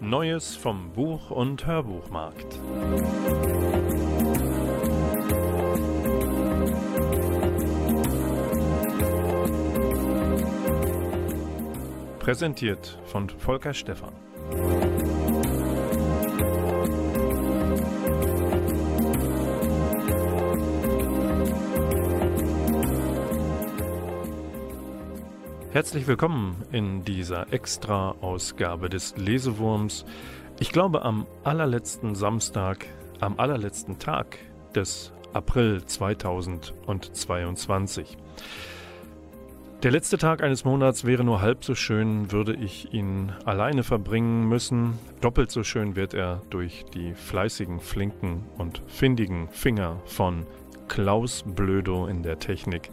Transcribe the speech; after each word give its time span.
Neues 0.00 0.56
vom 0.56 0.92
Buch- 0.92 1.30
und 1.30 1.66
Hörbuchmarkt. 1.66 2.60
Präsentiert 12.18 12.98
von 13.06 13.28
Volker 13.28 13.74
Stephan. 13.74 14.23
Herzlich 25.74 26.06
willkommen 26.06 26.62
in 26.70 27.04
dieser 27.04 27.52
Extra-Ausgabe 27.52 28.88
des 28.88 29.16
Lesewurms. 29.16 30.04
Ich 30.60 30.70
glaube 30.70 31.02
am 31.02 31.26
allerletzten 31.42 32.14
Samstag, 32.14 32.86
am 33.18 33.40
allerletzten 33.40 33.98
Tag 33.98 34.38
des 34.76 35.12
April 35.32 35.84
2022. 35.84 38.16
Der 39.82 39.90
letzte 39.90 40.16
Tag 40.16 40.44
eines 40.44 40.64
Monats 40.64 41.04
wäre 41.04 41.24
nur 41.24 41.40
halb 41.40 41.64
so 41.64 41.74
schön, 41.74 42.30
würde 42.30 42.54
ich 42.54 42.94
ihn 42.94 43.32
alleine 43.44 43.82
verbringen 43.82 44.48
müssen. 44.48 44.96
Doppelt 45.22 45.50
so 45.50 45.64
schön 45.64 45.96
wird 45.96 46.14
er 46.14 46.40
durch 46.50 46.84
die 46.94 47.14
fleißigen, 47.14 47.80
flinken 47.80 48.44
und 48.58 48.80
findigen 48.86 49.48
Finger 49.48 50.00
von 50.04 50.46
Klaus 50.86 51.42
Blödo 51.44 52.06
in 52.06 52.22
der 52.22 52.38
Technik. 52.38 52.92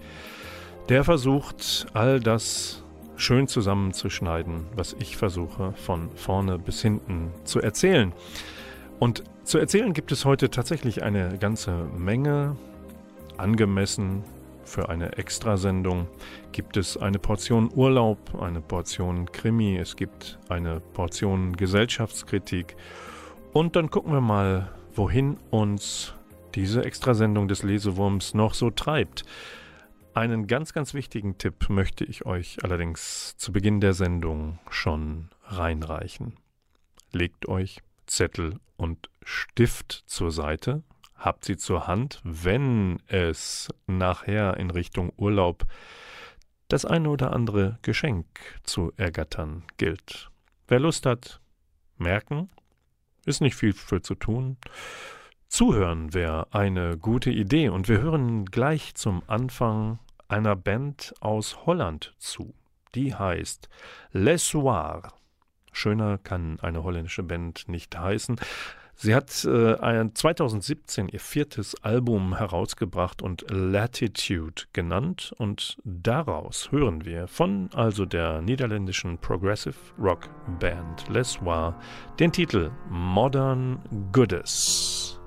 Der 0.90 1.04
versucht, 1.04 1.88
all 1.94 2.20
das 2.20 2.84
schön 3.16 3.48
zusammenzuschneiden, 3.48 4.66
was 4.76 4.94
ich 5.00 5.16
versuche, 5.16 5.74
von 5.74 6.10
vorne 6.16 6.58
bis 6.58 6.82
hinten 6.82 7.32
zu 7.44 7.62
erzählen. 7.62 8.14
Und 9.00 9.24
zu 9.44 9.58
erzählen 9.58 9.94
gibt 9.94 10.12
es 10.12 10.26
heute 10.26 10.50
tatsächlich 10.50 11.04
eine 11.04 11.38
ganze 11.38 11.72
Menge. 11.98 12.56
Angemessen 13.38 14.24
für 14.64 14.90
eine 14.90 15.18
Extrasendung 15.18 16.08
gibt 16.52 16.78
es 16.78 16.98
eine 16.98 17.20
Portion 17.20 17.72
Urlaub, 17.74 18.40
eine 18.40 18.62
Portion 18.62 19.32
Krimi, 19.32 19.78
es 19.78 19.96
gibt 19.96 20.40
eine 20.50 20.80
Portion 20.80 21.56
Gesellschaftskritik. 21.56 22.76
Und 23.54 23.76
dann 23.76 23.90
gucken 23.90 24.14
wir 24.14 24.22
mal, 24.22 24.72
wohin 24.94 25.38
uns 25.50 26.14
diese 26.56 26.86
Extrasendung 26.86 27.48
des 27.48 27.64
Lesewurms 27.64 28.34
noch 28.34 28.54
so 28.54 28.70
treibt. 28.70 29.24
Einen 30.14 30.46
ganz, 30.46 30.74
ganz 30.74 30.94
wichtigen 30.94 31.38
Tipp 31.38 31.70
möchte 31.70 32.04
ich 32.04 32.26
euch 32.26 32.64
allerdings 32.64 33.38
zu 33.38 33.54
Beginn 33.54 33.80
der 33.80 33.94
Sendung 33.94 34.60
schon 34.70 35.30
reinreichen. 35.46 36.36
Legt 37.14 37.48
euch 37.48 37.82
Zettel 38.08 38.60
und 38.76 39.10
Stift 39.24 40.04
zur 40.08 40.32
Seite, 40.32 40.84
habt 41.16 41.46
sie 41.46 41.56
zur 41.56 41.88
Hand, 41.88 42.20
wenn 42.26 43.02
es 43.08 43.70
nachher 43.88 44.58
in 44.58 44.70
Richtung 44.70 45.14
Urlaub 45.16 45.66
das 46.68 46.84
eine 46.84 47.10
oder 47.10 47.32
andere 47.32 47.80
Geschenk 47.82 48.26
zu 48.64 48.92
ergattern 48.98 49.64
gilt. 49.78 50.30
Wer 50.68 50.82
Lust 50.82 51.06
hat, 51.06 51.40
merken, 51.98 52.50
ist 53.26 53.40
nicht 53.40 53.56
viel 53.56 53.72
für 53.72 54.02
zu 54.02 54.16
tun. 54.16 54.58
Zuhören 55.52 56.14
wäre 56.14 56.48
eine 56.52 56.98
gute 56.98 57.30
Idee 57.30 57.68
und 57.68 57.90
wir 57.90 58.02
hören 58.02 58.46
gleich 58.46 58.96
zum 58.96 59.22
Anfang 59.28 60.00
einer 60.30 60.56
Band 60.56 61.14
aus 61.20 61.66
Holland 61.66 62.16
zu. 62.20 62.54
Die 62.96 63.14
heißt 63.14 63.68
Les 64.14 64.48
Soirs. 64.48 65.10
Schöner 65.74 66.18
kann 66.20 66.58
eine 66.62 66.86
holländische 66.86 67.24
Band 67.24 67.68
nicht 67.68 68.00
heißen. 68.00 68.38
Sie 68.96 69.14
hat 69.14 69.44
äh, 69.44 70.06
2017 70.14 71.10
ihr 71.10 71.20
viertes 71.20 71.76
Album 71.84 72.38
herausgebracht 72.38 73.22
und 73.22 73.44
Latitude 73.50 74.64
genannt 74.72 75.34
und 75.38 75.80
daraus 75.84 76.72
hören 76.72 77.04
wir 77.04 77.28
von 77.28 77.70
also 77.74 78.06
der 78.06 78.42
niederländischen 78.42 79.18
Progressive 79.18 79.76
Rock 80.00 80.30
Band 80.62 81.10
Les 81.10 81.34
Soirs 81.34 81.76
den 82.20 82.32
Titel 82.32 82.72
Modern 82.90 83.82
Goodness. 84.14 85.21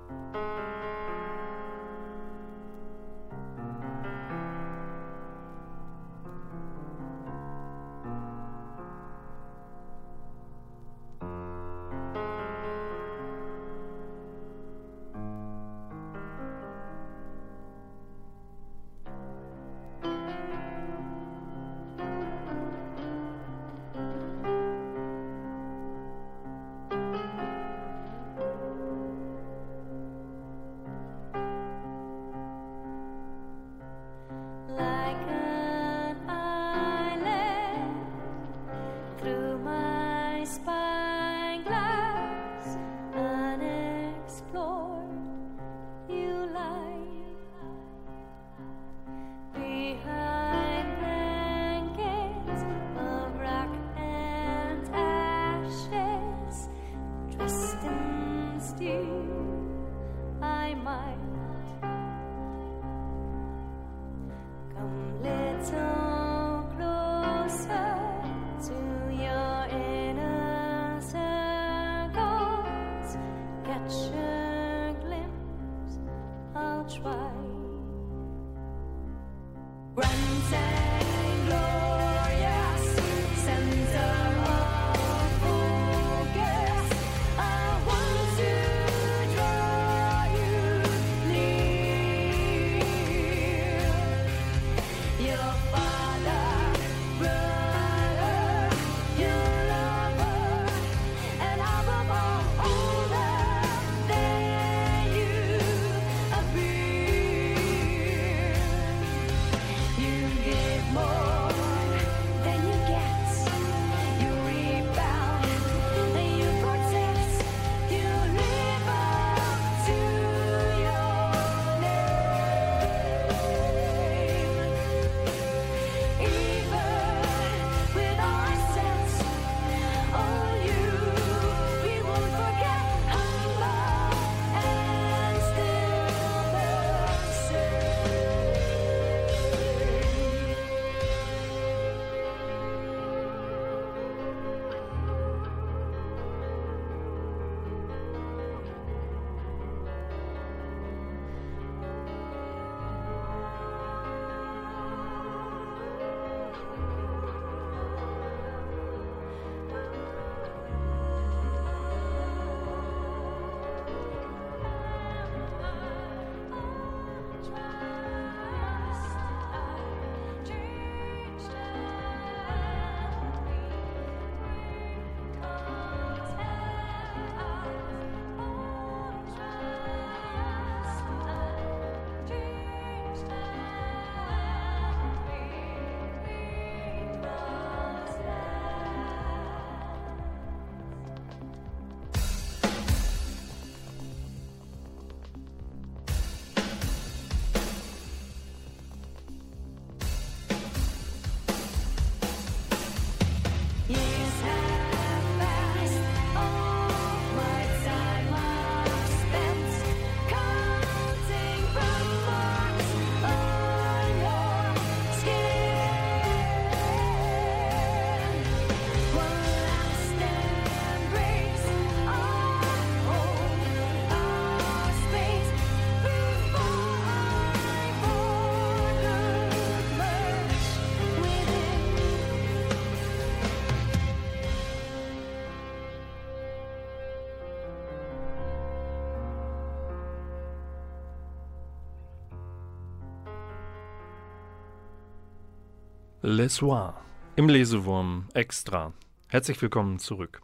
Le 246.26 246.48
Soir 246.48 247.04
im 247.36 247.50
Lesewurm 247.50 248.28
extra. 248.32 248.94
Herzlich 249.28 249.60
willkommen 249.60 249.98
zurück. 249.98 250.40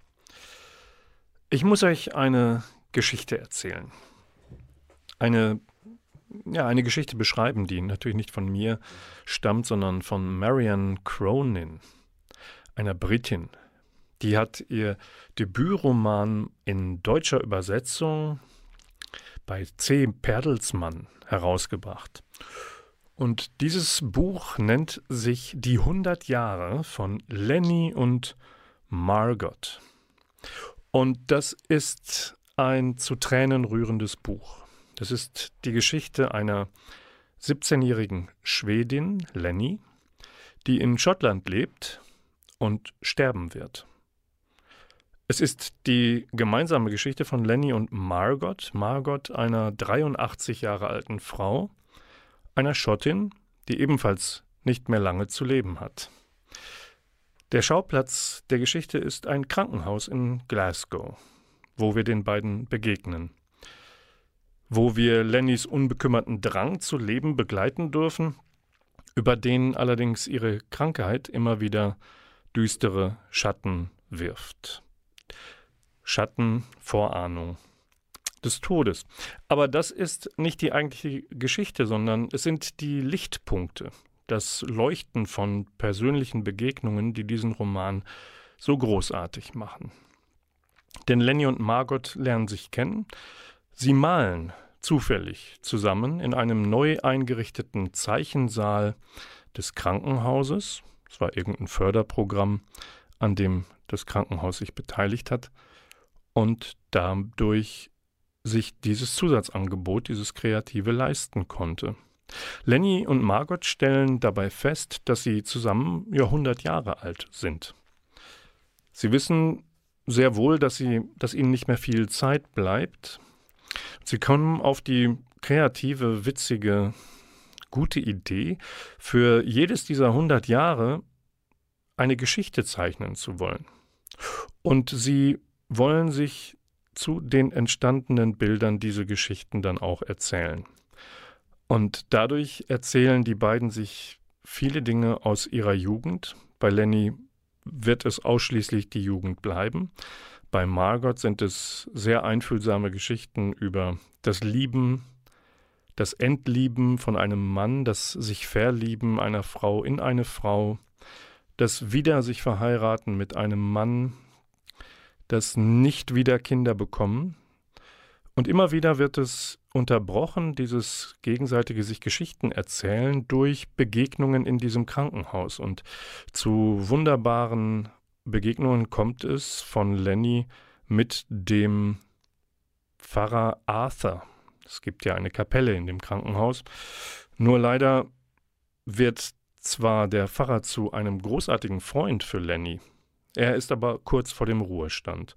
Ich 1.49 1.65
muss 1.65 1.82
euch 1.82 2.15
eine 2.15 2.62
Geschichte 2.93 3.38
erzählen. 3.38 3.91
Eine, 5.19 5.59
ja, 6.44 6.67
eine 6.67 6.82
Geschichte 6.82 7.17
beschreiben, 7.17 7.67
die 7.67 7.81
natürlich 7.81 8.15
nicht 8.15 8.31
von 8.31 8.44
mir 8.44 8.79
stammt, 9.25 9.65
sondern 9.65 10.03
von 10.03 10.38
Marianne 10.38 10.97
Cronin, 11.03 11.81
einer 12.75 12.93
Britin. 12.93 13.49
Die 14.21 14.37
hat 14.37 14.62
ihr 14.69 14.99
Debütroman 15.38 16.50
in 16.67 17.03
deutscher 17.03 17.43
Übersetzung 17.43 18.38
bei 19.47 19.67
C. 19.79 20.09
Perdelsmann 20.09 21.06
herausgebracht. 21.25 22.23
Und 23.20 23.61
dieses 23.61 24.00
Buch 24.02 24.56
nennt 24.56 25.02
sich 25.11 25.52
Die 25.55 25.78
100 25.78 26.26
Jahre 26.28 26.84
von 26.84 27.22
Lenny 27.28 27.93
und 27.94 28.34
Margot. 28.88 29.82
Und 30.90 31.19
das 31.26 31.55
ist 31.69 32.38
ein 32.56 32.96
zu 32.96 33.17
Tränen 33.17 33.67
rührendes 33.67 34.17
Buch. 34.17 34.64
Das 34.96 35.11
ist 35.11 35.52
die 35.67 35.72
Geschichte 35.72 36.32
einer 36.32 36.69
17-jährigen 37.43 38.31
Schwedin, 38.43 39.26
Lenny, 39.34 39.81
die 40.66 40.81
in 40.81 40.96
Schottland 40.96 41.46
lebt 41.46 42.00
und 42.56 42.94
sterben 43.02 43.52
wird. 43.52 43.87
Es 45.28 45.43
ist 45.43 45.75
die 45.87 46.26
gemeinsame 46.32 46.88
Geschichte 46.88 47.26
von 47.26 47.44
Lenny 47.44 47.75
und 47.75 47.93
Margot, 47.93 48.70
Margot 48.73 49.31
einer 49.31 49.73
83 49.73 50.62
Jahre 50.62 50.87
alten 50.87 51.20
Frau, 51.20 51.69
einer 52.61 52.75
Schottin, 52.75 53.31
die 53.69 53.81
ebenfalls 53.81 54.45
nicht 54.65 54.91
mehr 54.91 55.01
lange 55.01 55.27
zu 55.27 55.45
leben 55.47 55.81
hat. 55.81 56.11
Der 57.53 57.62
Schauplatz 57.62 58.45
der 58.51 58.59
Geschichte 58.59 58.99
ist 58.99 59.27
ein 59.27 59.49
Krankenhaus 59.49 60.09
in 60.09 60.43
Glasgow, 60.47 61.17
wo 61.77 61.97
wir 61.97 62.05
den 62.05 62.23
beiden 62.23 62.69
begegnen, 62.69 63.31
wo 64.69 64.95
wir 64.95 65.25
Lennys 65.25 65.65
unbekümmerten 65.65 66.43
Drang 66.43 66.81
zu 66.81 66.99
leben 66.99 67.35
begleiten 67.35 67.91
dürfen, 67.91 68.37
über 69.17 69.37
den 69.37 69.75
allerdings 69.75 70.29
ihre 70.29 70.61
Krankheit 70.71 71.29
immer 71.29 71.61
wieder 71.61 71.97
düstere 72.55 73.17
Schatten 73.31 73.91
wirft. 74.11 74.83
Schatten, 76.05 76.64
Vorahnung 76.79 77.57
des 78.44 78.61
Todes. 78.61 79.04
Aber 79.49 79.68
das 79.68 79.90
ist 79.90 80.30
nicht 80.37 80.61
die 80.62 80.73
eigentliche 80.73 81.23
Geschichte, 81.30 81.87
sondern 81.87 82.28
es 82.32 82.42
sind 82.42 82.80
die 82.80 83.00
Lichtpunkte, 83.00 83.90
das 84.26 84.62
Leuchten 84.62 85.26
von 85.26 85.66
persönlichen 85.78 86.44
Begegnungen, 86.44 87.14
die 87.14 87.26
diesen 87.26 87.52
Roman 87.52 88.02
so 88.59 88.76
großartig 88.76 89.54
machen. 89.54 89.92
Denn 91.09 91.20
Lenny 91.20 91.47
und 91.47 91.61
Margot 91.61 92.14
lernen 92.14 92.49
sich 92.49 92.70
kennen. 92.70 93.06
Sie 93.73 93.92
malen 93.92 94.52
zufällig 94.80 95.56
zusammen 95.62 96.20
in 96.20 96.35
einem 96.35 96.62
neu 96.62 96.99
eingerichteten 97.02 97.92
Zeichensaal 97.92 98.97
des 99.56 99.75
Krankenhauses. 99.75 100.82
Es 101.09 101.20
war 101.20 101.37
irgendein 101.37 101.68
Förderprogramm, 101.68 102.61
an 103.18 103.35
dem 103.35 103.64
das 103.88 104.06
Krankenhaus 104.06 104.59
sich 104.59 104.75
beteiligt 104.75 105.30
hat. 105.30 105.50
Und 106.32 106.76
dadurch 106.90 107.89
sich 108.44 108.78
dieses 108.80 109.14
Zusatzangebot, 109.14 110.09
dieses 110.09 110.35
Kreative 110.35 110.92
leisten 110.92 111.49
konnte. 111.49 111.97
Lenny 112.64 113.06
und 113.06 113.23
Margot 113.23 113.64
stellen 113.64 114.20
dabei 114.20 114.50
fest, 114.50 115.02
dass 115.04 115.23
sie 115.23 115.42
zusammen 115.42 116.06
ja 116.12 116.25
100 116.25 116.62
Jahre 116.62 117.02
alt 117.02 117.26
sind. 117.32 117.75
Sie 118.92 119.12
wissen 119.12 119.64
sehr 120.06 120.37
wohl, 120.37 120.59
dass, 120.59 120.76
sie, 120.76 121.02
dass 121.18 121.35
ihnen 121.35 121.50
nicht 121.50 121.68
mehr 121.68 121.78
viel 121.78 122.09
Zeit 122.09 122.52
bleibt. 122.52 123.20
Sie 124.04 124.18
kommen 124.18 124.61
auf 124.61 124.80
die 124.80 125.16
kreative, 125.40 126.26
witzige, 126.26 126.92
gute 127.70 128.00
Idee, 128.00 128.59
für 128.99 129.44
jedes 129.44 129.85
dieser 129.85 130.09
100 130.09 130.49
Jahre 130.49 131.02
eine 131.97 132.16
Geschichte 132.16 132.64
zeichnen 132.64 133.14
zu 133.14 133.38
wollen. 133.38 133.66
Und 134.62 134.90
sie 134.90 135.38
wollen 135.68 136.11
sich 136.11 136.56
zu 136.94 137.20
den 137.20 137.52
entstandenen 137.52 138.37
Bildern 138.37 138.80
diese 138.80 139.06
Geschichten 139.06 139.62
dann 139.62 139.78
auch 139.78 140.02
erzählen. 140.02 140.64
Und 141.68 142.12
dadurch 142.12 142.64
erzählen 142.68 143.23
die 143.23 143.35
beiden 143.35 143.70
sich 143.70 144.18
viele 144.44 144.82
Dinge 144.82 145.25
aus 145.25 145.47
ihrer 145.47 145.73
Jugend. 145.73 146.35
Bei 146.59 146.68
Lenny 146.68 147.12
wird 147.64 148.04
es 148.04 148.18
ausschließlich 148.25 148.90
die 148.90 149.02
Jugend 149.02 149.42
bleiben. 149.42 149.92
Bei 150.50 150.66
Margot 150.66 151.18
sind 151.18 151.42
es 151.42 151.88
sehr 151.94 152.25
einfühlsame 152.25 152.90
Geschichten 152.90 153.52
über 153.52 153.99
das 154.23 154.42
Lieben, 154.42 155.04
das 155.94 156.12
Entlieben 156.12 156.99
von 156.99 157.16
einem 157.16 157.47
Mann, 157.52 157.85
das 157.85 158.12
sich 158.12 158.47
Verlieben 158.47 159.20
einer 159.20 159.42
Frau 159.42 159.85
in 159.85 160.00
eine 160.00 160.25
Frau, 160.25 160.78
das 161.56 161.92
Wieder 161.92 162.23
sich 162.23 162.42
verheiraten 162.42 163.16
mit 163.16 163.37
einem 163.37 163.61
Mann, 163.61 164.14
das 165.32 165.56
nicht 165.56 166.14
wieder 166.14 166.38
Kinder 166.38 166.75
bekommen. 166.75 167.37
Und 168.34 168.49
immer 168.49 168.70
wieder 168.72 168.99
wird 168.99 169.18
es 169.18 169.58
unterbrochen, 169.72 170.54
dieses 170.54 171.16
gegenseitige 171.22 171.82
sich 171.82 172.00
Geschichten 172.00 172.52
erzählen, 172.52 173.26
durch 173.28 173.68
Begegnungen 173.75 174.46
in 174.46 174.58
diesem 174.58 174.87
Krankenhaus. 174.87 175.58
Und 175.58 175.82
zu 176.32 176.78
wunderbaren 176.88 177.88
Begegnungen 178.25 178.90
kommt 178.90 179.25
es 179.25 179.60
von 179.60 179.92
Lenny 179.92 180.46
mit 180.87 181.26
dem 181.28 181.99
Pfarrer 182.99 183.60
Arthur. 183.66 184.22
Es 184.64 184.82
gibt 184.82 185.04
ja 185.04 185.14
eine 185.14 185.30
Kapelle 185.30 185.75
in 185.75 185.87
dem 185.87 186.00
Krankenhaus. 186.00 186.62
Nur 187.37 187.58
leider 187.58 188.06
wird 188.87 189.30
zwar 189.58 190.08
der 190.08 190.28
Pfarrer 190.28 190.62
zu 190.62 190.92
einem 190.92 191.20
großartigen 191.20 191.80
Freund 191.80 192.22
für 192.25 192.38
Lenny, 192.38 192.80
er 193.37 193.54
ist 193.54 193.72
aber 193.72 193.99
kurz 193.99 194.32
vor 194.32 194.46
dem 194.46 194.60
Ruhestand 194.60 195.37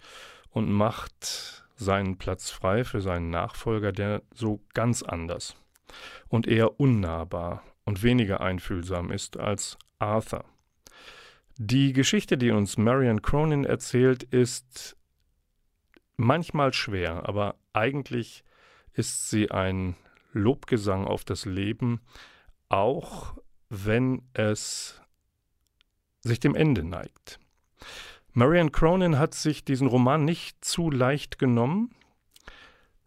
und 0.49 0.71
macht 0.71 1.63
seinen 1.75 2.17
Platz 2.17 2.49
frei 2.49 2.83
für 2.83 3.01
seinen 3.01 3.29
Nachfolger, 3.29 3.91
der 3.91 4.21
so 4.33 4.61
ganz 4.73 5.03
anders 5.03 5.55
und 6.27 6.47
eher 6.47 6.79
unnahbar 6.79 7.63
und 7.85 8.03
weniger 8.03 8.41
einfühlsam 8.41 9.11
ist 9.11 9.37
als 9.37 9.77
Arthur. 9.99 10.45
Die 11.57 11.93
Geschichte, 11.93 12.37
die 12.37 12.51
uns 12.51 12.77
Marian 12.77 13.21
Cronin 13.21 13.63
erzählt, 13.63 14.23
ist 14.23 14.97
manchmal 16.17 16.73
schwer, 16.73 17.27
aber 17.27 17.55
eigentlich 17.73 18.43
ist 18.93 19.29
sie 19.29 19.51
ein 19.51 19.95
Lobgesang 20.31 21.05
auf 21.05 21.23
das 21.25 21.45
Leben, 21.45 22.01
auch 22.69 23.37
wenn 23.69 24.23
es 24.33 24.99
sich 26.21 26.39
dem 26.39 26.55
Ende 26.55 26.83
neigt. 26.83 27.39
Marianne 28.33 28.71
Cronin 28.71 29.19
hat 29.19 29.33
sich 29.35 29.63
diesen 29.63 29.87
Roman 29.87 30.25
nicht 30.25 30.63
zu 30.65 30.89
leicht 30.89 31.37
genommen. 31.37 31.93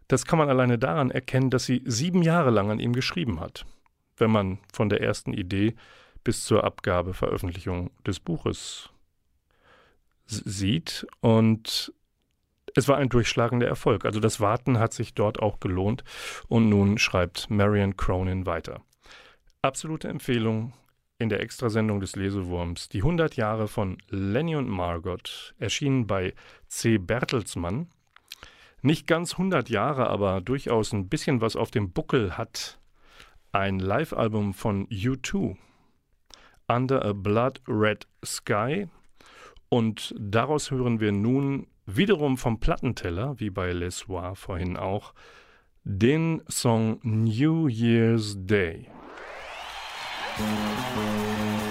Das 0.07 0.25
kann 0.25 0.39
man 0.39 0.49
alleine 0.49 0.77
daran 0.77 1.11
erkennen, 1.11 1.49
dass 1.49 1.65
sie 1.65 1.81
sieben 1.85 2.21
Jahre 2.21 2.49
lang 2.49 2.71
an 2.71 2.79
ihm 2.79 2.93
geschrieben 2.93 3.41
hat, 3.41 3.65
wenn 4.15 4.31
man 4.31 4.59
von 4.71 4.87
der 4.87 5.01
ersten 5.01 5.33
Idee 5.33 5.75
bis 6.23 6.45
zur 6.45 6.63
Abgabe, 6.63 7.13
Veröffentlichung 7.13 7.91
des 8.05 8.19
Buches 8.19 8.89
sieht. 10.25 11.05
Und 11.19 11.93
es 12.75 12.87
war 12.87 12.97
ein 12.97 13.09
durchschlagender 13.09 13.67
Erfolg. 13.67 14.05
Also 14.05 14.19
das 14.19 14.39
Warten 14.39 14.79
hat 14.79 14.93
sich 14.93 15.13
dort 15.13 15.41
auch 15.41 15.59
gelohnt. 15.59 16.03
Und 16.47 16.69
nun 16.69 16.97
schreibt 16.97 17.49
Marianne 17.49 17.93
Cronin 17.93 18.45
weiter. 18.45 18.81
Absolute 19.61 20.07
Empfehlung, 20.07 20.73
in 21.19 21.29
der 21.29 21.41
Extrasendung 21.41 21.99
des 21.99 22.15
Lesewurms 22.15 22.89
Die 22.89 22.99
100 22.99 23.35
Jahre 23.35 23.67
von 23.67 23.97
Lenny 24.09 24.55
und 24.55 24.69
Margot 24.69 25.55
erschienen 25.57 26.05
bei 26.05 26.33
C. 26.67 26.97
Bertelsmann. 26.97 27.87
Nicht 28.81 29.07
ganz 29.07 29.33
100 29.33 29.69
Jahre, 29.69 30.09
aber 30.09 30.41
durchaus 30.41 30.93
ein 30.93 31.09
bisschen 31.09 31.41
was 31.41 31.55
auf 31.55 31.71
dem 31.71 31.91
Buckel 31.91 32.37
hat 32.37 32.79
ein 33.51 33.79
Live-Album 33.79 34.53
von 34.53 34.87
U2, 34.89 35.55
Under 36.67 37.03
a 37.03 37.13
Blood 37.13 37.61
Red 37.67 38.07
Sky. 38.23 38.87
Und 39.69 40.13
daraus 40.19 40.69
hören 40.69 40.99
wir 40.99 41.11
nun 41.11 41.65
wiederum 41.87 42.37
vom 42.37 42.59
Plattenteller, 42.59 43.39
wie 43.39 43.49
bei 43.49 43.71
Les 43.71 43.97
Soir 43.97 44.35
vorhin 44.35 44.77
auch, 44.77 45.13
den 45.83 46.43
Song 46.47 46.99
New 47.01 47.67
Year's 47.67 48.35
Day. 48.37 48.87
Thank 50.37 51.61
you. 51.61 51.66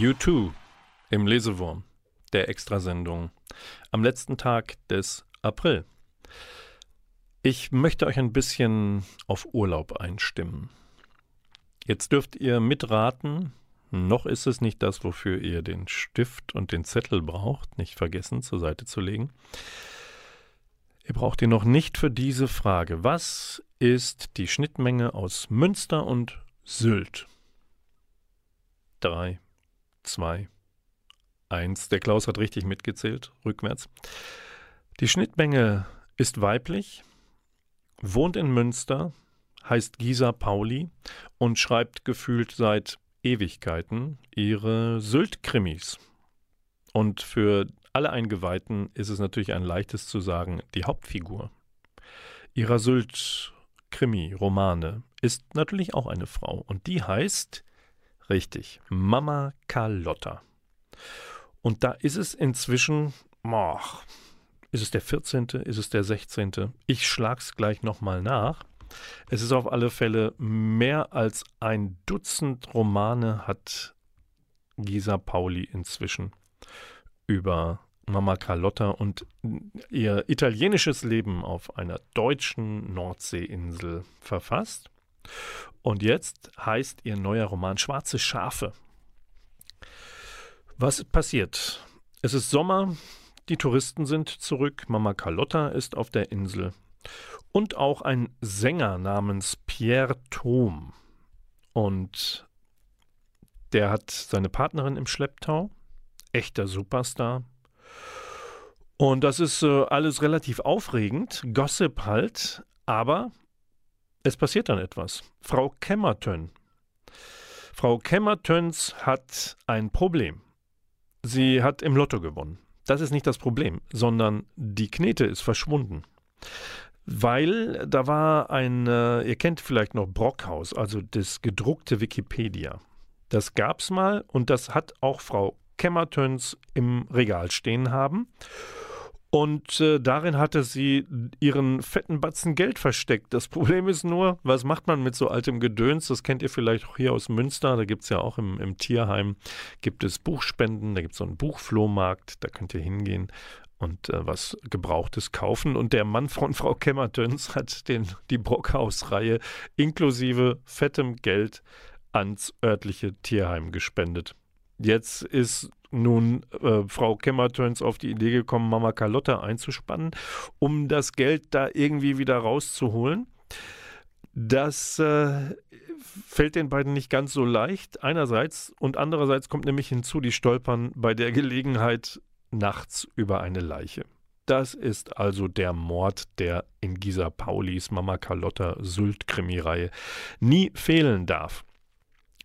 U2 0.00 0.54
im 1.10 1.26
Lesewurm 1.26 1.84
der 2.32 2.48
Extrasendung 2.48 3.30
am 3.90 4.02
letzten 4.02 4.38
Tag 4.38 4.76
des 4.88 5.26
April. 5.42 5.84
Ich 7.42 7.70
möchte 7.70 8.06
euch 8.06 8.18
ein 8.18 8.32
bisschen 8.32 9.04
auf 9.26 9.46
Urlaub 9.52 10.00
einstimmen. 10.00 10.70
Jetzt 11.84 12.12
dürft 12.12 12.34
ihr 12.36 12.60
mitraten, 12.60 13.52
noch 13.90 14.24
ist 14.24 14.46
es 14.46 14.62
nicht 14.62 14.82
das, 14.82 15.04
wofür 15.04 15.38
ihr 15.38 15.60
den 15.60 15.86
Stift 15.86 16.54
und 16.54 16.72
den 16.72 16.84
Zettel 16.84 17.20
braucht, 17.20 17.76
nicht 17.76 17.98
vergessen 17.98 18.40
zur 18.40 18.58
Seite 18.58 18.86
zu 18.86 19.02
legen. 19.02 19.30
Ihr 21.04 21.12
braucht 21.12 21.42
ihn 21.42 21.50
noch 21.50 21.64
nicht 21.64 21.98
für 21.98 22.10
diese 22.10 22.48
Frage. 22.48 23.04
Was 23.04 23.62
ist 23.78 24.38
die 24.38 24.48
Schnittmenge 24.48 25.12
aus 25.12 25.50
Münster 25.50 26.06
und 26.06 26.38
Sylt? 26.64 27.26
Drei, 29.00 29.40
zwei, 30.02 30.48
eins. 31.48 31.88
Der 31.88 32.00
Klaus 32.00 32.28
hat 32.28 32.38
richtig 32.38 32.64
mitgezählt, 32.64 33.32
rückwärts. 33.44 33.88
Die 35.00 35.08
Schnittmenge 35.08 35.86
ist 36.16 36.40
weiblich, 36.40 37.02
wohnt 38.00 38.36
in 38.36 38.52
Münster, 38.52 39.12
heißt 39.68 39.98
Gisa 39.98 40.32
Pauli 40.32 40.88
und 41.38 41.58
schreibt 41.58 42.04
gefühlt 42.04 42.52
seit 42.52 42.98
Ewigkeiten 43.22 44.18
ihre 44.34 45.00
Sylt-Krimis. 45.00 45.98
Und 46.92 47.20
für 47.20 47.66
alle 47.92 48.10
Eingeweihten 48.10 48.90
ist 48.94 49.08
es 49.08 49.18
natürlich 49.18 49.52
ein 49.52 49.62
leichtes 49.62 50.06
zu 50.06 50.20
sagen, 50.20 50.62
die 50.74 50.84
Hauptfigur 50.84 51.50
ihrer 52.54 52.78
Sylt-Krimi-Romane 52.78 55.02
ist 55.20 55.54
natürlich 55.54 55.92
auch 55.94 56.06
eine 56.06 56.26
Frau. 56.26 56.64
Und 56.66 56.86
die 56.86 57.02
heißt 57.02 57.64
Richtig, 58.30 58.80
Mama 58.88 59.54
Carlotta. 59.66 60.42
Und 61.62 61.82
da 61.82 61.92
ist 61.92 62.16
es 62.16 62.32
inzwischen, 62.32 63.12
oh, 63.42 63.78
ist 64.70 64.82
es 64.82 64.90
der 64.92 65.00
14., 65.00 65.48
ist 65.64 65.78
es 65.78 65.90
der 65.90 66.04
16.? 66.04 66.72
Ich 66.86 67.08
schlag's 67.08 67.56
gleich 67.56 67.82
nochmal 67.82 68.22
nach. 68.22 68.62
Es 69.30 69.42
ist 69.42 69.52
auf 69.52 69.70
alle 69.70 69.90
Fälle 69.90 70.34
mehr 70.38 71.12
als 71.12 71.44
ein 71.58 71.96
Dutzend 72.06 72.72
Romane 72.72 73.46
hat 73.46 73.94
Gisa 74.76 75.18
Pauli 75.18 75.64
inzwischen 75.64 76.32
über 77.26 77.80
Mama 78.06 78.36
Carlotta 78.36 78.90
und 78.90 79.26
ihr 79.88 80.28
italienisches 80.28 81.04
Leben 81.04 81.44
auf 81.44 81.76
einer 81.76 82.00
deutschen 82.14 82.92
Nordseeinsel 82.94 84.04
verfasst. 84.20 84.90
Und 85.82 86.02
jetzt 86.02 86.50
heißt 86.58 87.00
ihr 87.04 87.16
neuer 87.16 87.46
Roman 87.46 87.78
Schwarze 87.78 88.18
Schafe. 88.18 88.72
Was 90.76 91.04
passiert? 91.04 91.84
Es 92.22 92.34
ist 92.34 92.50
Sommer, 92.50 92.96
die 93.48 93.56
Touristen 93.56 94.06
sind 94.06 94.28
zurück, 94.28 94.84
Mama 94.88 95.14
Carlotta 95.14 95.68
ist 95.68 95.96
auf 95.96 96.10
der 96.10 96.30
Insel 96.32 96.72
und 97.52 97.76
auch 97.76 98.02
ein 98.02 98.34
Sänger 98.40 98.98
namens 98.98 99.56
Pierre 99.66 100.16
Thom. 100.30 100.92
Und 101.72 102.48
der 103.72 103.90
hat 103.90 104.10
seine 104.10 104.48
Partnerin 104.48 104.96
im 104.96 105.06
Schlepptau, 105.06 105.70
echter 106.32 106.66
Superstar. 106.66 107.44
Und 108.96 109.24
das 109.24 109.40
ist 109.40 109.62
äh, 109.62 109.84
alles 109.84 110.22
relativ 110.22 110.60
aufregend, 110.60 111.42
Gossip 111.54 112.04
halt, 112.04 112.62
aber 112.86 113.32
es 114.22 114.36
passiert 114.36 114.68
dann 114.68 114.78
etwas. 114.78 115.22
Frau 115.40 115.74
Kemmertön. 115.80 116.50
Frau 117.72 117.98
Kemmertöns 117.98 118.94
hat 119.06 119.56
ein 119.66 119.90
Problem. 119.90 120.42
Sie 121.22 121.62
hat 121.62 121.82
im 121.82 121.96
Lotto 121.96 122.20
gewonnen. 122.20 122.58
Das 122.86 123.00
ist 123.00 123.10
nicht 123.10 123.26
das 123.26 123.38
Problem, 123.38 123.80
sondern 123.92 124.46
die 124.56 124.90
Knete 124.90 125.24
ist 125.24 125.40
verschwunden. 125.40 126.02
Weil 127.06 127.86
da 127.86 128.06
war 128.06 128.50
ein, 128.50 128.86
äh, 128.86 129.22
ihr 129.22 129.36
kennt 129.36 129.60
vielleicht 129.60 129.94
noch 129.94 130.06
Brockhaus, 130.06 130.74
also 130.74 131.00
das 131.00 131.40
gedruckte 131.40 132.00
Wikipedia. 132.00 132.80
Das 133.28 133.54
gab's 133.54 133.90
mal 133.90 134.24
und 134.26 134.50
das 134.50 134.74
hat 134.74 134.92
auch 135.00 135.20
Frau 135.20 135.56
Kemmertöns 135.76 136.58
im 136.74 137.06
Regal 137.12 137.50
stehen 137.50 137.90
haben. 137.90 138.28
Und 139.30 139.80
äh, 139.80 140.00
darin 140.00 140.36
hatte 140.36 140.64
sie 140.64 141.06
ihren 141.38 141.82
fetten 141.82 142.20
Batzen 142.20 142.56
Geld 142.56 142.80
versteckt. 142.80 143.32
Das 143.32 143.46
Problem 143.48 143.86
ist 143.86 144.02
nur, 144.02 144.38
was 144.42 144.64
macht 144.64 144.88
man 144.88 145.02
mit 145.02 145.14
so 145.14 145.28
altem 145.28 145.60
Gedöns? 145.60 146.08
Das 146.08 146.24
kennt 146.24 146.42
ihr 146.42 146.50
vielleicht 146.50 146.88
auch 146.88 146.96
hier 146.96 147.12
aus 147.12 147.28
Münster. 147.28 147.76
Da 147.76 147.84
gibt 147.84 148.02
es 148.02 148.08
ja 148.08 148.18
auch 148.18 148.38
im, 148.38 148.60
im 148.60 148.76
Tierheim, 148.76 149.36
gibt 149.82 150.02
es 150.02 150.18
Buchspenden, 150.18 150.96
da 150.96 151.00
gibt 151.00 151.12
es 151.12 151.18
so 151.18 151.24
einen 151.24 151.36
Buchflohmarkt, 151.36 152.42
da 152.42 152.48
könnt 152.48 152.74
ihr 152.74 152.80
hingehen. 152.80 153.28
und 153.78 154.10
äh, 154.10 154.26
was 154.26 154.56
Gebrauchtes 154.68 155.30
kaufen. 155.30 155.76
Und 155.76 155.92
der 155.92 156.04
Mann 156.04 156.28
von 156.28 156.52
Frau 156.52 156.74
Kemmertöns 156.74 157.54
hat 157.54 157.88
den, 157.88 158.08
die 158.30 158.38
Brockhaus-Reihe 158.38 159.38
inklusive 159.76 160.60
fettem 160.64 161.16
Geld 161.16 161.62
ans 162.12 162.52
örtliche 162.64 163.14
Tierheim 163.22 163.70
gespendet. 163.70 164.34
Jetzt 164.78 165.22
ist 165.22 165.70
nun 165.90 166.44
äh, 166.60 166.82
Frau 166.88 167.16
Kemmertöns 167.16 167.82
auf 167.82 167.98
die 167.98 168.10
Idee 168.10 168.30
gekommen, 168.30 168.68
Mama 168.70 168.92
Carlotta 168.92 169.40
einzuspannen, 169.40 170.10
um 170.58 170.88
das 170.88 171.12
Geld 171.12 171.54
da 171.54 171.68
irgendwie 171.72 172.18
wieder 172.18 172.38
rauszuholen. 172.38 173.26
Das 174.32 174.98
äh, 174.98 175.54
fällt 176.00 176.54
den 176.54 176.68
beiden 176.68 176.92
nicht 176.92 177.10
ganz 177.10 177.32
so 177.32 177.44
leicht, 177.44 178.02
einerseits, 178.02 178.72
und 178.78 178.96
andererseits 178.96 179.48
kommt 179.48 179.64
nämlich 179.64 179.88
hinzu, 179.88 180.20
die 180.20 180.32
stolpern 180.32 180.92
bei 180.94 181.14
der 181.14 181.32
Gelegenheit 181.32 182.20
nachts 182.50 183.08
über 183.16 183.40
eine 183.40 183.60
Leiche. 183.60 184.04
Das 184.46 184.74
ist 184.74 185.16
also 185.16 185.46
der 185.46 185.72
Mord, 185.72 186.24
der 186.40 186.64
in 186.80 186.98
Gisa 186.98 187.30
Paulis 187.30 187.90
Mama 187.90 188.18
Carlotta 188.18 188.76
Sylt-Krimireihe 188.80 189.90
nie 190.40 190.72
fehlen 190.74 191.26
darf. 191.26 191.64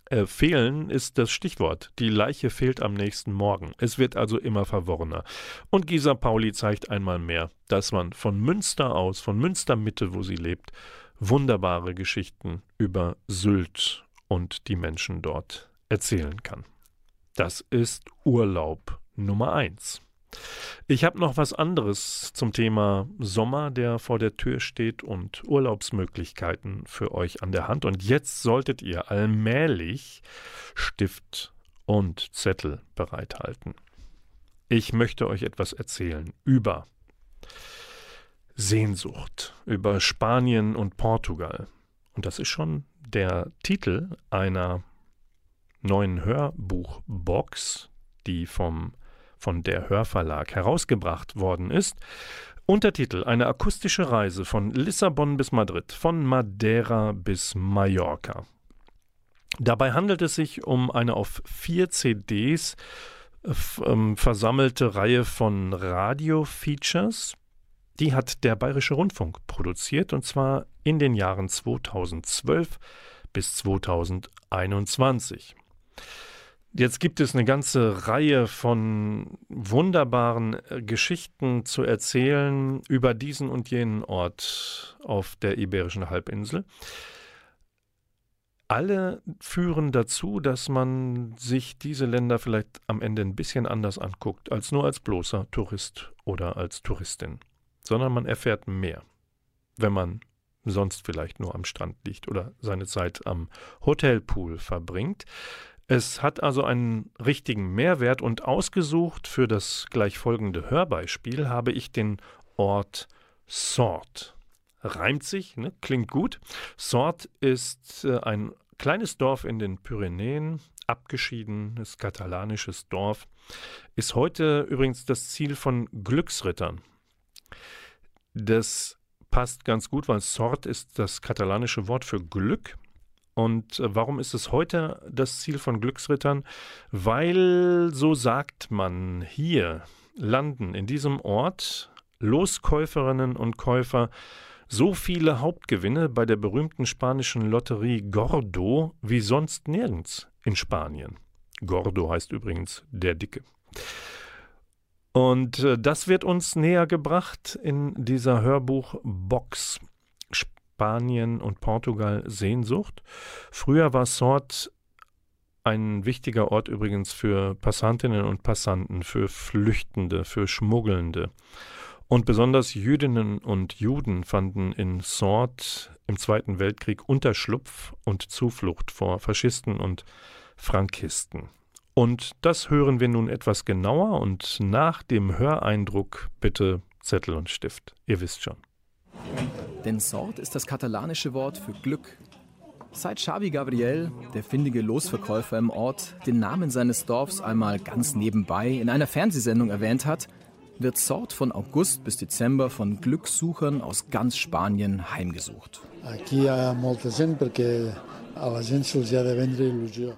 Äh, 0.10 0.28
fehlen 0.28 0.90
ist 0.90 1.18
das 1.18 1.32
Stichwort. 1.32 1.92
Die 1.98 2.10
Leiche 2.10 2.50
fehlt 2.50 2.82
am 2.82 2.94
nächsten 2.94 3.32
Morgen. 3.32 3.74
Es 3.80 3.98
wird 3.98 4.16
also 4.16 4.38
immer 4.38 4.66
verworrener. 4.66 5.24
Und 5.72 5.88
Gisa 5.88 6.14
Pauli 6.14 6.54
zeigt 6.54 6.92
einmal 6.92 7.18
mehr, 7.18 7.50
dass 7.68 7.92
man 7.92 8.14
von 8.14 8.40
Münster 8.40 8.94
aus, 8.94 9.20
von 9.20 9.38
Münster 9.38 9.76
Mitte, 9.76 10.14
wo 10.14 10.22
sie 10.22 10.36
lebt, 10.36 10.72
wunderbare 11.20 11.96
Geschichten 11.96 12.62
über 12.78 13.18
Sylt 13.28 14.06
und 14.28 14.68
die 14.68 14.76
Menschen 14.76 15.22
dort 15.22 15.70
erzählen 15.90 16.44
kann. 16.44 16.66
Das 17.36 17.66
ist 17.70 18.06
Urlaub 18.24 19.00
Nummer 19.16 19.54
eins. 19.54 20.02
Ich 20.88 21.04
habe 21.04 21.20
noch 21.20 21.36
was 21.36 21.52
anderes 21.52 22.32
zum 22.34 22.54
Thema 22.54 23.10
Sommer, 23.18 23.72
der 23.72 23.98
vor 23.98 24.20
der 24.20 24.38
Tür 24.38 24.60
steht 24.60 25.02
und 25.02 25.42
Urlaubsmöglichkeiten 25.48 26.84
für 26.86 27.12
euch 27.12 27.42
an 27.42 27.52
der 27.52 27.68
Hand. 27.68 27.86
Und 27.86 28.04
jetzt 28.04 28.44
solltet 28.44 28.84
ihr 28.84 29.10
allmählich 29.10 30.22
Stift 30.76 31.56
und 31.86 32.36
Zettel 32.36 32.84
bereithalten. 32.94 33.74
Ich 34.70 34.94
möchte 34.94 35.28
euch 35.28 35.42
etwas 35.42 35.74
erzählen 35.74 36.32
über 36.44 36.86
Sehnsucht, 38.54 39.56
über 39.66 40.00
Spanien 40.00 40.76
und 40.76 40.98
Portugal. 40.98 41.68
Und 42.14 42.28
das 42.28 42.38
ist 42.38 42.50
schon 42.50 42.86
der 43.08 43.52
Titel 43.64 44.16
einer 44.30 44.84
neuen 45.82 46.24
Hörbuchbox, 46.24 47.90
die 48.28 48.46
vom 48.46 48.94
von 49.46 49.62
der 49.62 49.90
Hörverlag 49.90 50.56
herausgebracht 50.56 51.40
worden 51.40 51.70
ist. 51.70 52.00
Untertitel 52.66 53.24
Eine 53.24 53.46
akustische 53.46 54.10
Reise 54.10 54.44
von 54.44 54.72
Lissabon 54.72 55.38
bis 55.38 55.52
Madrid, 55.52 55.92
von 55.92 56.26
Madeira 56.26 57.12
bis 57.12 57.54
Mallorca. 57.54 58.48
Dabei 59.60 59.94
handelt 59.94 60.24
es 60.24 60.34
sich 60.34 60.66
um 60.66 60.90
eine 60.90 61.14
auf 61.14 61.44
vier 61.46 61.92
CDs 61.92 62.76
ähm, 63.86 64.18
versammelte 64.18 64.96
Reihe 64.96 65.26
von 65.26 65.74
Radio-Features. 65.74 67.36
Die 68.00 68.16
hat 68.16 68.44
der 68.44 68.56
Bayerische 68.56 68.96
Rundfunk 68.96 69.46
produziert 69.46 70.12
und 70.12 70.26
zwar 70.26 70.66
in 70.84 70.98
den 70.98 71.14
Jahren 71.14 71.50
2012 71.50 72.80
bis 73.32 73.58
2021. 73.58 75.56
Jetzt 76.78 77.00
gibt 77.00 77.22
es 77.22 77.34
eine 77.34 77.46
ganze 77.46 78.06
Reihe 78.06 78.48
von 78.48 79.38
wunderbaren 79.48 80.58
äh, 80.70 80.82
Geschichten 80.82 81.64
zu 81.64 81.84
erzählen 81.84 82.82
über 82.90 83.14
diesen 83.14 83.48
und 83.48 83.72
jenen 83.72 84.04
Ort 84.04 84.98
auf 85.02 85.38
der 85.38 85.58
Iberischen 85.58 86.10
Halbinsel. 86.10 86.66
Alle 88.68 89.22
führen 89.40 89.94
dazu, 89.94 90.42
dass 90.42 90.68
man 90.68 91.38
sich 91.38 91.78
diese 91.78 92.08
Länder 92.08 92.40
vielleicht 92.40 92.82
am 92.88 93.02
Ende 93.02 93.22
ein 93.22 93.38
bisschen 93.38 93.68
anders 93.68 93.98
anguckt, 93.98 94.52
als 94.52 94.74
nur 94.74 94.84
als 94.84 95.00
bloßer 95.00 95.48
Tourist 95.52 96.12
oder 96.26 96.58
als 96.58 96.84
Touristin, 96.84 97.40
sondern 97.86 98.12
man 98.12 98.26
erfährt 98.26 98.68
mehr, 98.68 99.04
wenn 99.78 99.94
man 99.94 100.20
sonst 100.66 101.06
vielleicht 101.06 101.40
nur 101.40 101.56
am 101.56 101.64
Strand 101.64 101.96
liegt 102.06 102.28
oder 102.28 102.52
seine 102.60 102.86
Zeit 102.86 103.26
am 103.26 103.50
Hotelpool 103.86 104.58
verbringt. 104.58 105.24
Es 105.88 106.24
hat 106.24 106.42
also 106.42 106.64
einen 106.64 107.12
richtigen 107.24 107.74
Mehrwert 107.74 108.22
und 108.22 108.44
ausgesucht 108.44 109.28
für 109.28 109.48
das 109.48 109.86
gleich 109.92 110.18
folgende 110.18 110.70
Hörbeispiel 110.70 111.48
habe 111.48 111.72
ich 111.72 111.92
den 111.92 112.18
Ort 112.58 113.08
Sort. 113.48 114.36
Reimt 114.82 115.24
sich, 115.24 115.58
ne? 115.58 115.74
klingt 115.82 116.10
gut. 116.10 116.40
Sort 116.78 117.30
ist 117.40 118.06
äh, 118.06 118.20
ein 118.20 118.52
kleines 118.80 119.18
Dorf 119.18 119.44
in 119.44 119.60
den 119.60 119.78
Pyrenäen, 119.78 120.60
abgeschiedenes 120.88 121.98
katalanisches 121.98 122.88
Dorf, 122.90 123.28
ist 123.96 124.16
heute 124.16 124.62
übrigens 124.62 125.06
das 125.06 125.30
Ziel 125.30 125.56
von 125.56 125.88
Glücksrittern. 126.04 126.82
Das 128.34 128.98
passt 129.30 129.66
ganz 129.66 129.90
gut, 129.90 130.08
weil 130.08 130.20
Sort 130.20 130.66
ist 130.66 130.98
das 130.98 131.22
katalanische 131.22 131.88
Wort 131.88 132.06
für 132.06 132.20
Glück. 132.20 132.78
Und 133.36 133.80
äh, 133.80 133.94
warum 133.94 134.20
ist 134.20 134.34
es 134.34 134.52
heute 134.52 135.02
das 135.12 135.42
Ziel 135.42 135.60
von 135.60 135.82
Glücksrittern? 135.82 136.44
Weil, 136.92 137.90
so 137.94 138.14
sagt 138.14 138.72
man, 138.72 139.22
hier 139.22 139.84
landen 140.16 140.74
in 140.74 140.88
diesem 140.88 141.20
Ort 141.20 141.92
Loskäuferinnen 142.20 143.36
und 143.36 143.58
Käufer 143.58 144.10
so 144.68 144.94
viele 144.94 145.42
Hauptgewinne 145.42 146.10
bei 146.10 146.26
der 146.26 146.38
berühmten 146.38 146.86
spanischen 146.86 147.42
Lotterie 147.50 148.02
Gordo 148.02 148.96
wie 149.02 149.20
sonst 149.20 149.68
nirgends 149.68 150.28
in 150.44 150.56
Spanien. 150.56 151.18
Gordo 151.66 152.10
heißt 152.10 152.32
übrigens 152.32 152.84
der 152.90 153.16
Dicke. 153.16 153.44
Und 155.12 155.60
äh, 155.60 155.78
das 155.78 156.08
wird 156.08 156.24
uns 156.24 156.56
näher 156.56 156.88
gebracht 156.88 157.60
in 157.62 157.94
dieser 157.98 158.42
Hörbuchbox. 158.42 159.80
Spanien 160.76 161.40
und 161.40 161.62
Portugal 161.62 162.22
Sehnsucht. 162.26 163.02
Früher 163.50 163.94
war 163.94 164.06
Sort 164.06 164.74
ein 165.64 166.04
wichtiger 166.04 166.52
Ort 166.52 166.68
übrigens 166.68 167.14
für 167.14 167.56
Passantinnen 167.56 168.26
und 168.26 168.44
Passanten, 168.44 169.02
für 169.04 169.30
Flüchtende, 169.30 170.26
für 170.26 170.48
Schmuggelnde. 170.48 171.32
Und 172.10 172.26
besonders 172.26 172.74
Jüdinnen 172.74 173.38
und 173.38 173.76
Juden 173.76 174.26
fanden 174.26 174.74
in 174.74 175.00
Sort 175.00 175.92
im 176.08 176.18
Zweiten 176.18 176.60
Weltkrieg 176.60 177.08
Unterschlupf 177.08 177.94
und 178.04 178.24
Zuflucht 178.24 178.92
vor 178.92 179.20
Faschisten 179.20 179.78
und 179.80 180.04
Frankisten. 180.58 181.50
Und 181.94 182.32
das 182.42 182.70
hören 182.70 183.00
wir 183.00 183.08
nun 183.08 183.30
etwas 183.30 183.64
genauer 183.64 184.20
und 184.20 184.60
nach 184.60 185.04
dem 185.04 185.38
Höreindruck 185.38 186.30
bitte 186.42 186.82
Zettel 187.00 187.34
und 187.34 187.50
Stift. 187.50 187.96
Ihr 188.06 188.20
wisst 188.20 188.44
schon. 188.44 188.58
Denn 189.84 190.00
Sort 190.00 190.40
ist 190.40 190.56
das 190.56 190.66
katalanische 190.66 191.34
Wort 191.34 191.58
für 191.58 191.74
Glück. 191.74 192.18
Seit 192.92 193.18
Xavi 193.18 193.50
Gabriel, 193.50 194.12
der 194.34 194.44
findige 194.44 194.82
Losverkäufer 194.82 195.58
im 195.58 195.70
Ort, 195.70 196.16
den 196.26 196.40
Namen 196.40 196.70
seines 196.70 197.06
Dorfs 197.06 197.42
einmal 197.42 197.78
ganz 197.78 198.16
nebenbei 198.16 198.70
in 198.70 198.90
einer 198.90 199.06
Fernsehsendung 199.06 199.70
erwähnt 199.70 200.06
hat, 200.06 200.28
wird 200.80 200.98
Sort 200.98 201.34
von 201.34 201.52
August 201.52 202.04
bis 202.04 202.18
Dezember 202.18 202.70
von 202.70 203.02
Glückssuchern 203.02 203.82
aus 203.82 204.10
ganz 204.10 204.38
Spanien 204.38 205.12
heimgesucht. 205.12 205.82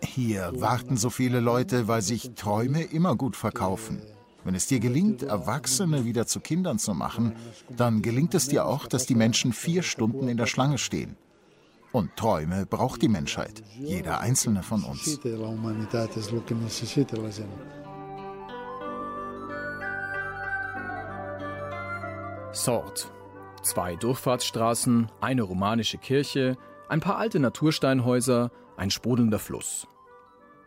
Hier 0.04 0.52
warten 0.56 0.98
so 0.98 1.10
viele 1.10 1.40
Leute, 1.40 1.88
weil 1.88 2.02
sich 2.02 2.32
Träume 2.36 2.84
immer 2.84 3.16
gut 3.16 3.36
verkaufen. 3.36 4.02
Wenn 4.48 4.56
es 4.56 4.66
dir 4.66 4.80
gelingt, 4.80 5.24
Erwachsene 5.24 6.06
wieder 6.06 6.26
zu 6.26 6.40
Kindern 6.40 6.80
zu 6.80 6.94
machen, 6.94 7.36
dann 7.76 8.02
gelingt 8.02 8.34
es 8.34 8.48
dir 8.48 8.66
auch, 8.66 8.88
dass 8.88 9.06
die 9.06 9.14
Menschen 9.14 9.52
vier 9.52 9.84
Stunden 9.84 10.30
in 10.30 10.38
der 10.38 10.46
Schlange 10.46 10.78
stehen. 10.78 11.18
Und 11.92 12.16
Träume 12.16 12.66
braucht 12.66 13.02
die 13.02 13.10
Menschheit, 13.10 13.62
jeder 13.78 14.22
einzelne 14.22 14.64
von 14.64 14.86
uns. 14.86 15.20
Sort. 22.54 23.12
Zwei 23.64 23.98
Durchfahrtsstraßen, 23.98 25.12
eine 25.20 25.42
romanische 25.42 25.98
Kirche, 25.98 26.56
ein 26.88 27.02
paar 27.02 27.18
alte 27.18 27.42
Natursteinhäuser, 27.42 28.52
ein 28.78 28.92
sprudelnder 28.92 29.40
Fluss. 29.40 29.90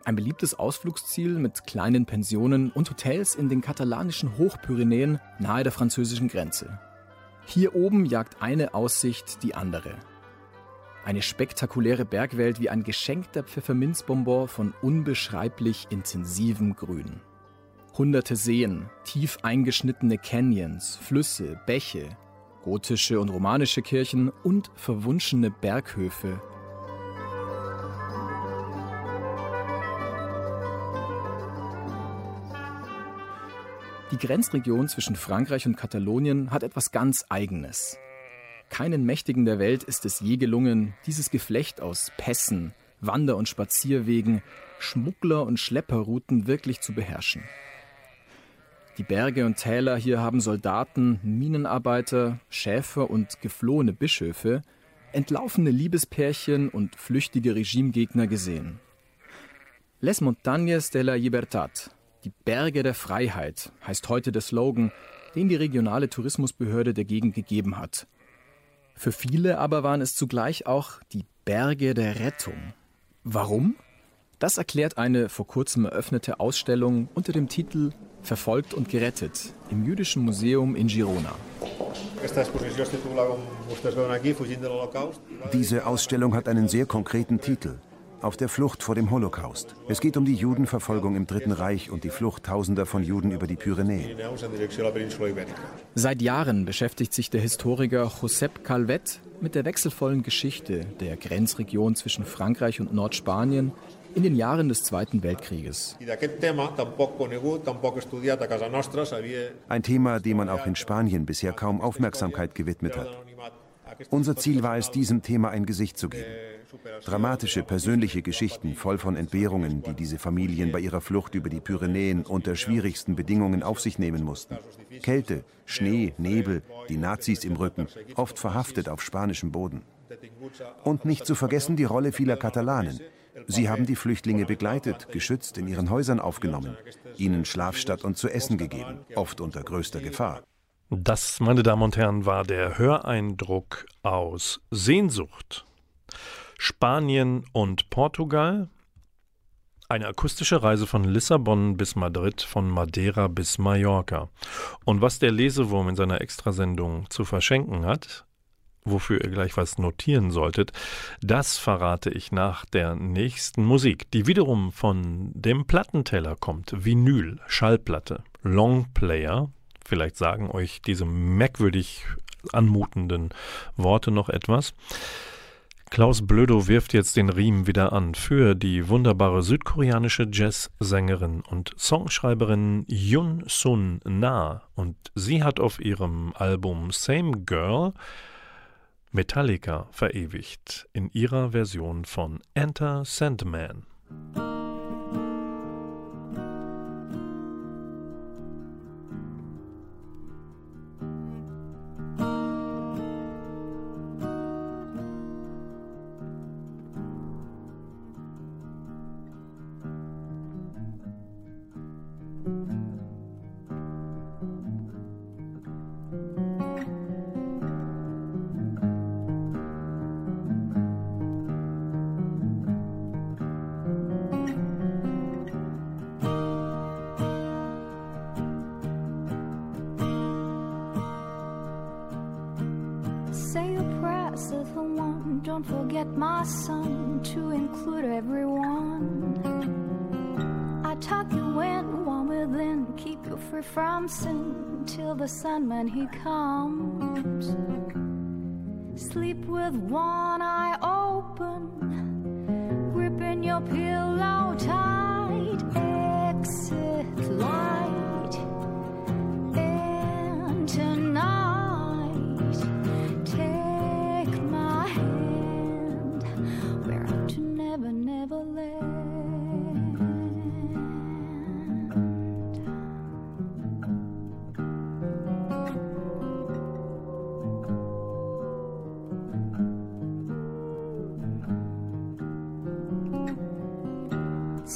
Ein 0.03 0.15
beliebtes 0.15 0.57
Ausflugsziel 0.57 1.37
mit 1.37 1.65
kleinen 1.67 2.05
Pensionen 2.05 2.71
und 2.71 2.89
Hotels 2.89 3.35
in 3.35 3.49
den 3.49 3.61
katalanischen 3.61 4.37
Hochpyrenäen 4.37 5.19
nahe 5.39 5.63
der 5.63 5.71
französischen 5.71 6.27
Grenze. 6.27 6.79
Hier 7.45 7.75
oben 7.75 8.05
jagt 8.05 8.41
eine 8.41 8.73
Aussicht 8.73 9.43
die 9.43 9.53
andere. 9.53 9.95
Eine 11.05 11.21
spektakuläre 11.21 12.05
Bergwelt 12.05 12.59
wie 12.59 12.69
ein 12.69 12.83
geschenkter 12.83 13.43
Pfefferminzbonbon 13.43 14.47
von 14.47 14.73
unbeschreiblich 14.81 15.87
intensivem 15.89 16.75
Grün. 16.75 17.21
Hunderte 17.97 18.35
Seen, 18.35 18.89
tief 19.03 19.39
eingeschnittene 19.43 20.17
Canyons, 20.17 20.95
Flüsse, 20.95 21.59
Bäche, 21.65 22.17
gotische 22.63 23.19
und 23.19 23.29
romanische 23.29 23.81
Kirchen 23.81 24.29
und 24.43 24.71
verwunschene 24.75 25.51
Berghöfe. 25.51 26.41
Die 34.11 34.17
Grenzregion 34.17 34.89
zwischen 34.89 35.15
Frankreich 35.15 35.65
und 35.65 35.77
Katalonien 35.77 36.51
hat 36.51 36.63
etwas 36.63 36.91
ganz 36.91 37.23
Eigenes. 37.29 37.97
Keinen 38.69 39.05
Mächtigen 39.05 39.45
der 39.45 39.57
Welt 39.57 39.83
ist 39.83 40.05
es 40.05 40.19
je 40.19 40.35
gelungen, 40.35 40.93
dieses 41.05 41.31
Geflecht 41.31 41.79
aus 41.79 42.11
Pässen, 42.17 42.73
Wander- 42.99 43.37
und 43.37 43.47
Spazierwegen, 43.47 44.43
Schmuggler- 44.79 45.45
und 45.45 45.59
Schlepperrouten 45.59 46.45
wirklich 46.45 46.81
zu 46.81 46.93
beherrschen. 46.93 47.43
Die 48.97 49.03
Berge 49.03 49.45
und 49.45 49.55
Täler 49.55 49.95
hier 49.95 50.19
haben 50.19 50.41
Soldaten, 50.41 51.21
Minenarbeiter, 51.23 52.39
Schäfer 52.49 53.09
und 53.09 53.39
geflohene 53.39 53.93
Bischöfe, 53.93 54.61
entlaufene 55.13 55.69
Liebespärchen 55.69 56.67
und 56.67 56.97
flüchtige 56.97 57.55
Regimegegner 57.55 58.27
gesehen. 58.27 58.79
Les 60.01 60.21
Montañas 60.21 60.91
de 60.91 61.01
la 61.03 61.15
Libertad, 61.15 61.91
die 62.23 62.31
Berge 62.45 62.83
der 62.83 62.93
Freiheit, 62.93 63.71
heißt 63.85 64.09
heute 64.09 64.31
der 64.31 64.41
Slogan, 64.41 64.91
den 65.35 65.49
die 65.49 65.55
regionale 65.55 66.09
Tourismusbehörde 66.09 66.93
der 66.93 67.05
Gegend 67.05 67.33
gegeben 67.35 67.77
hat. 67.77 68.07
Für 68.95 69.11
viele 69.11 69.57
aber 69.57 69.83
waren 69.83 70.01
es 70.01 70.15
zugleich 70.15 70.67
auch 70.67 70.99
die 71.13 71.25
Berge 71.45 71.93
der 71.93 72.19
Rettung. 72.19 72.73
Warum? 73.23 73.75
Das 74.39 74.57
erklärt 74.57 74.97
eine 74.97 75.29
vor 75.29 75.47
kurzem 75.47 75.85
eröffnete 75.85 76.39
Ausstellung 76.39 77.09
unter 77.13 77.31
dem 77.31 77.47
Titel 77.47 77.91
Verfolgt 78.23 78.75
und 78.75 78.89
gerettet 78.89 79.53
im 79.71 79.83
Jüdischen 79.83 80.23
Museum 80.23 80.75
in 80.75 80.87
Girona. 80.87 81.33
Diese 85.53 85.85
Ausstellung 85.87 86.35
hat 86.35 86.47
einen 86.47 86.67
sehr 86.67 86.85
konkreten 86.85 87.41
Titel. 87.41 87.79
Auf 88.21 88.37
der 88.37 88.49
Flucht 88.49 88.83
vor 88.83 88.93
dem 88.93 89.09
Holocaust. 89.09 89.75
Es 89.87 89.99
geht 89.99 90.15
um 90.15 90.25
die 90.25 90.35
Judenverfolgung 90.35 91.15
im 91.15 91.25
Dritten 91.25 91.51
Reich 91.51 91.89
und 91.89 92.03
die 92.03 92.09
Flucht 92.09 92.43
Tausender 92.43 92.85
von 92.85 93.03
Juden 93.03 93.31
über 93.31 93.47
die 93.47 93.55
Pyrenäen. 93.55 94.15
Seit 95.95 96.21
Jahren 96.21 96.65
beschäftigt 96.65 97.13
sich 97.13 97.31
der 97.31 97.41
Historiker 97.41 98.11
Josep 98.21 98.63
Calvet 98.63 99.19
mit 99.41 99.55
der 99.55 99.65
wechselvollen 99.65 100.21
Geschichte 100.21 100.85
der 100.99 101.17
Grenzregion 101.17 101.95
zwischen 101.95 102.23
Frankreich 102.23 102.79
und 102.79 102.93
Nordspanien 102.93 103.71
in 104.13 104.23
den 104.23 104.35
Jahren 104.35 104.69
des 104.69 104.83
Zweiten 104.83 105.23
Weltkrieges. 105.23 105.97
Ein 109.67 109.83
Thema, 109.83 110.19
dem 110.19 110.37
man 110.37 110.49
auch 110.49 110.65
in 110.65 110.75
Spanien 110.75 111.25
bisher 111.25 111.53
kaum 111.53 111.81
Aufmerksamkeit 111.81 112.53
gewidmet 112.53 112.97
hat. 112.97 113.07
Unser 114.09 114.35
Ziel 114.35 114.63
war 114.63 114.77
es, 114.77 114.91
diesem 114.91 115.21
Thema 115.21 115.49
ein 115.49 115.65
Gesicht 115.65 115.97
zu 115.97 116.09
geben. 116.09 116.25
Dramatische 117.03 117.63
persönliche 117.63 118.21
Geschichten 118.21 118.75
voll 118.75 118.97
von 118.97 119.15
Entbehrungen, 119.15 119.83
die 119.83 119.93
diese 119.93 120.19
Familien 120.19 120.71
bei 120.71 120.79
ihrer 120.79 121.01
Flucht 121.01 121.35
über 121.35 121.49
die 121.49 121.59
Pyrenäen 121.59 122.25
unter 122.25 122.55
schwierigsten 122.55 123.15
Bedingungen 123.15 123.63
auf 123.63 123.79
sich 123.81 123.99
nehmen 123.99 124.23
mussten. 124.23 124.57
Kälte, 125.01 125.43
Schnee, 125.65 126.13
Nebel, 126.17 126.63
die 126.89 126.97
Nazis 126.97 127.43
im 127.43 127.55
Rücken, 127.55 127.87
oft 128.15 128.39
verhaftet 128.39 128.87
auf 128.87 129.01
spanischem 129.01 129.51
Boden. 129.51 129.81
Und 130.83 131.05
nicht 131.05 131.25
zu 131.25 131.35
vergessen 131.35 131.75
die 131.75 131.83
Rolle 131.83 132.11
vieler 132.11 132.37
Katalanen. 132.37 132.99
Sie 133.47 133.69
haben 133.69 133.85
die 133.85 133.95
Flüchtlinge 133.95 134.45
begleitet, 134.45 135.07
geschützt, 135.11 135.57
in 135.57 135.67
ihren 135.67 135.89
Häusern 135.89 136.19
aufgenommen, 136.19 136.77
ihnen 137.17 137.45
Schlafstatt 137.45 138.03
und 138.03 138.17
zu 138.17 138.29
essen 138.29 138.57
gegeben, 138.57 138.99
oft 139.15 139.41
unter 139.41 139.63
größter 139.63 140.01
Gefahr. 140.01 140.41
Das, 140.93 141.39
meine 141.39 141.63
Damen 141.63 141.83
und 141.83 141.95
Herren, 141.95 142.25
war 142.25 142.43
der 142.43 142.77
Höreindruck 142.77 143.85
aus 144.03 144.59
Sehnsucht. 144.71 145.65
Spanien 146.57 147.45
und 147.53 147.89
Portugal. 147.89 148.67
Eine 149.87 150.07
akustische 150.07 150.61
Reise 150.61 150.87
von 150.87 151.05
Lissabon 151.05 151.77
bis 151.77 151.95
Madrid, 151.95 152.41
von 152.41 152.69
Madeira 152.69 153.29
bis 153.29 153.57
Mallorca. 153.57 154.27
Und 154.83 154.99
was 154.99 155.17
der 155.19 155.31
Lesewurm 155.31 155.87
in 155.87 155.95
seiner 155.95 156.19
Extrasendung 156.19 157.09
zu 157.09 157.23
verschenken 157.23 157.85
hat, 157.85 158.25
wofür 158.83 159.23
ihr 159.23 159.29
gleich 159.29 159.55
was 159.55 159.77
notieren 159.77 160.29
solltet, 160.29 160.73
das 161.21 161.57
verrate 161.57 162.09
ich 162.09 162.33
nach 162.33 162.65
der 162.65 162.95
nächsten 162.95 163.63
Musik, 163.63 164.11
die 164.11 164.27
wiederum 164.27 164.73
von 164.73 165.31
dem 165.35 165.65
Plattenteller 165.67 166.35
kommt. 166.35 166.73
Vinyl, 166.83 167.39
Schallplatte, 167.47 168.25
Longplayer. 168.43 169.49
Vielleicht 169.85 170.17
sagen 170.17 170.49
euch 170.51 170.81
diese 170.81 171.05
merkwürdig 171.05 172.05
anmutenden 172.53 173.29
Worte 173.75 174.11
noch 174.11 174.29
etwas. 174.29 174.73
Klaus 175.91 176.25
Blödo 176.25 176.69
wirft 176.69 176.93
jetzt 176.93 177.17
den 177.17 177.27
Riemen 177.27 177.67
wieder 177.67 177.91
an 177.91 178.15
für 178.15 178.55
die 178.55 178.87
wunderbare 178.87 179.43
südkoreanische 179.43 180.25
Jazzsängerin 180.31 181.41
und 181.41 181.73
Songschreiberin 181.77 182.85
Yun 182.87 183.43
Sun 183.47 183.99
Na 184.05 184.61
und 184.73 184.95
sie 185.15 185.43
hat 185.43 185.59
auf 185.59 185.81
ihrem 185.81 186.31
Album 186.37 186.91
Same 186.91 187.43
Girl 187.45 187.91
Metallica 189.11 189.87
verewigt 189.91 190.87
in 190.93 191.09
ihrer 191.11 191.51
Version 191.51 192.05
von 192.05 192.39
Enter 192.53 193.03
Sandman. 193.03 193.85
The 245.81 245.87
Sandman 245.87 245.87
he 245.87 246.19
comes. 246.19 246.40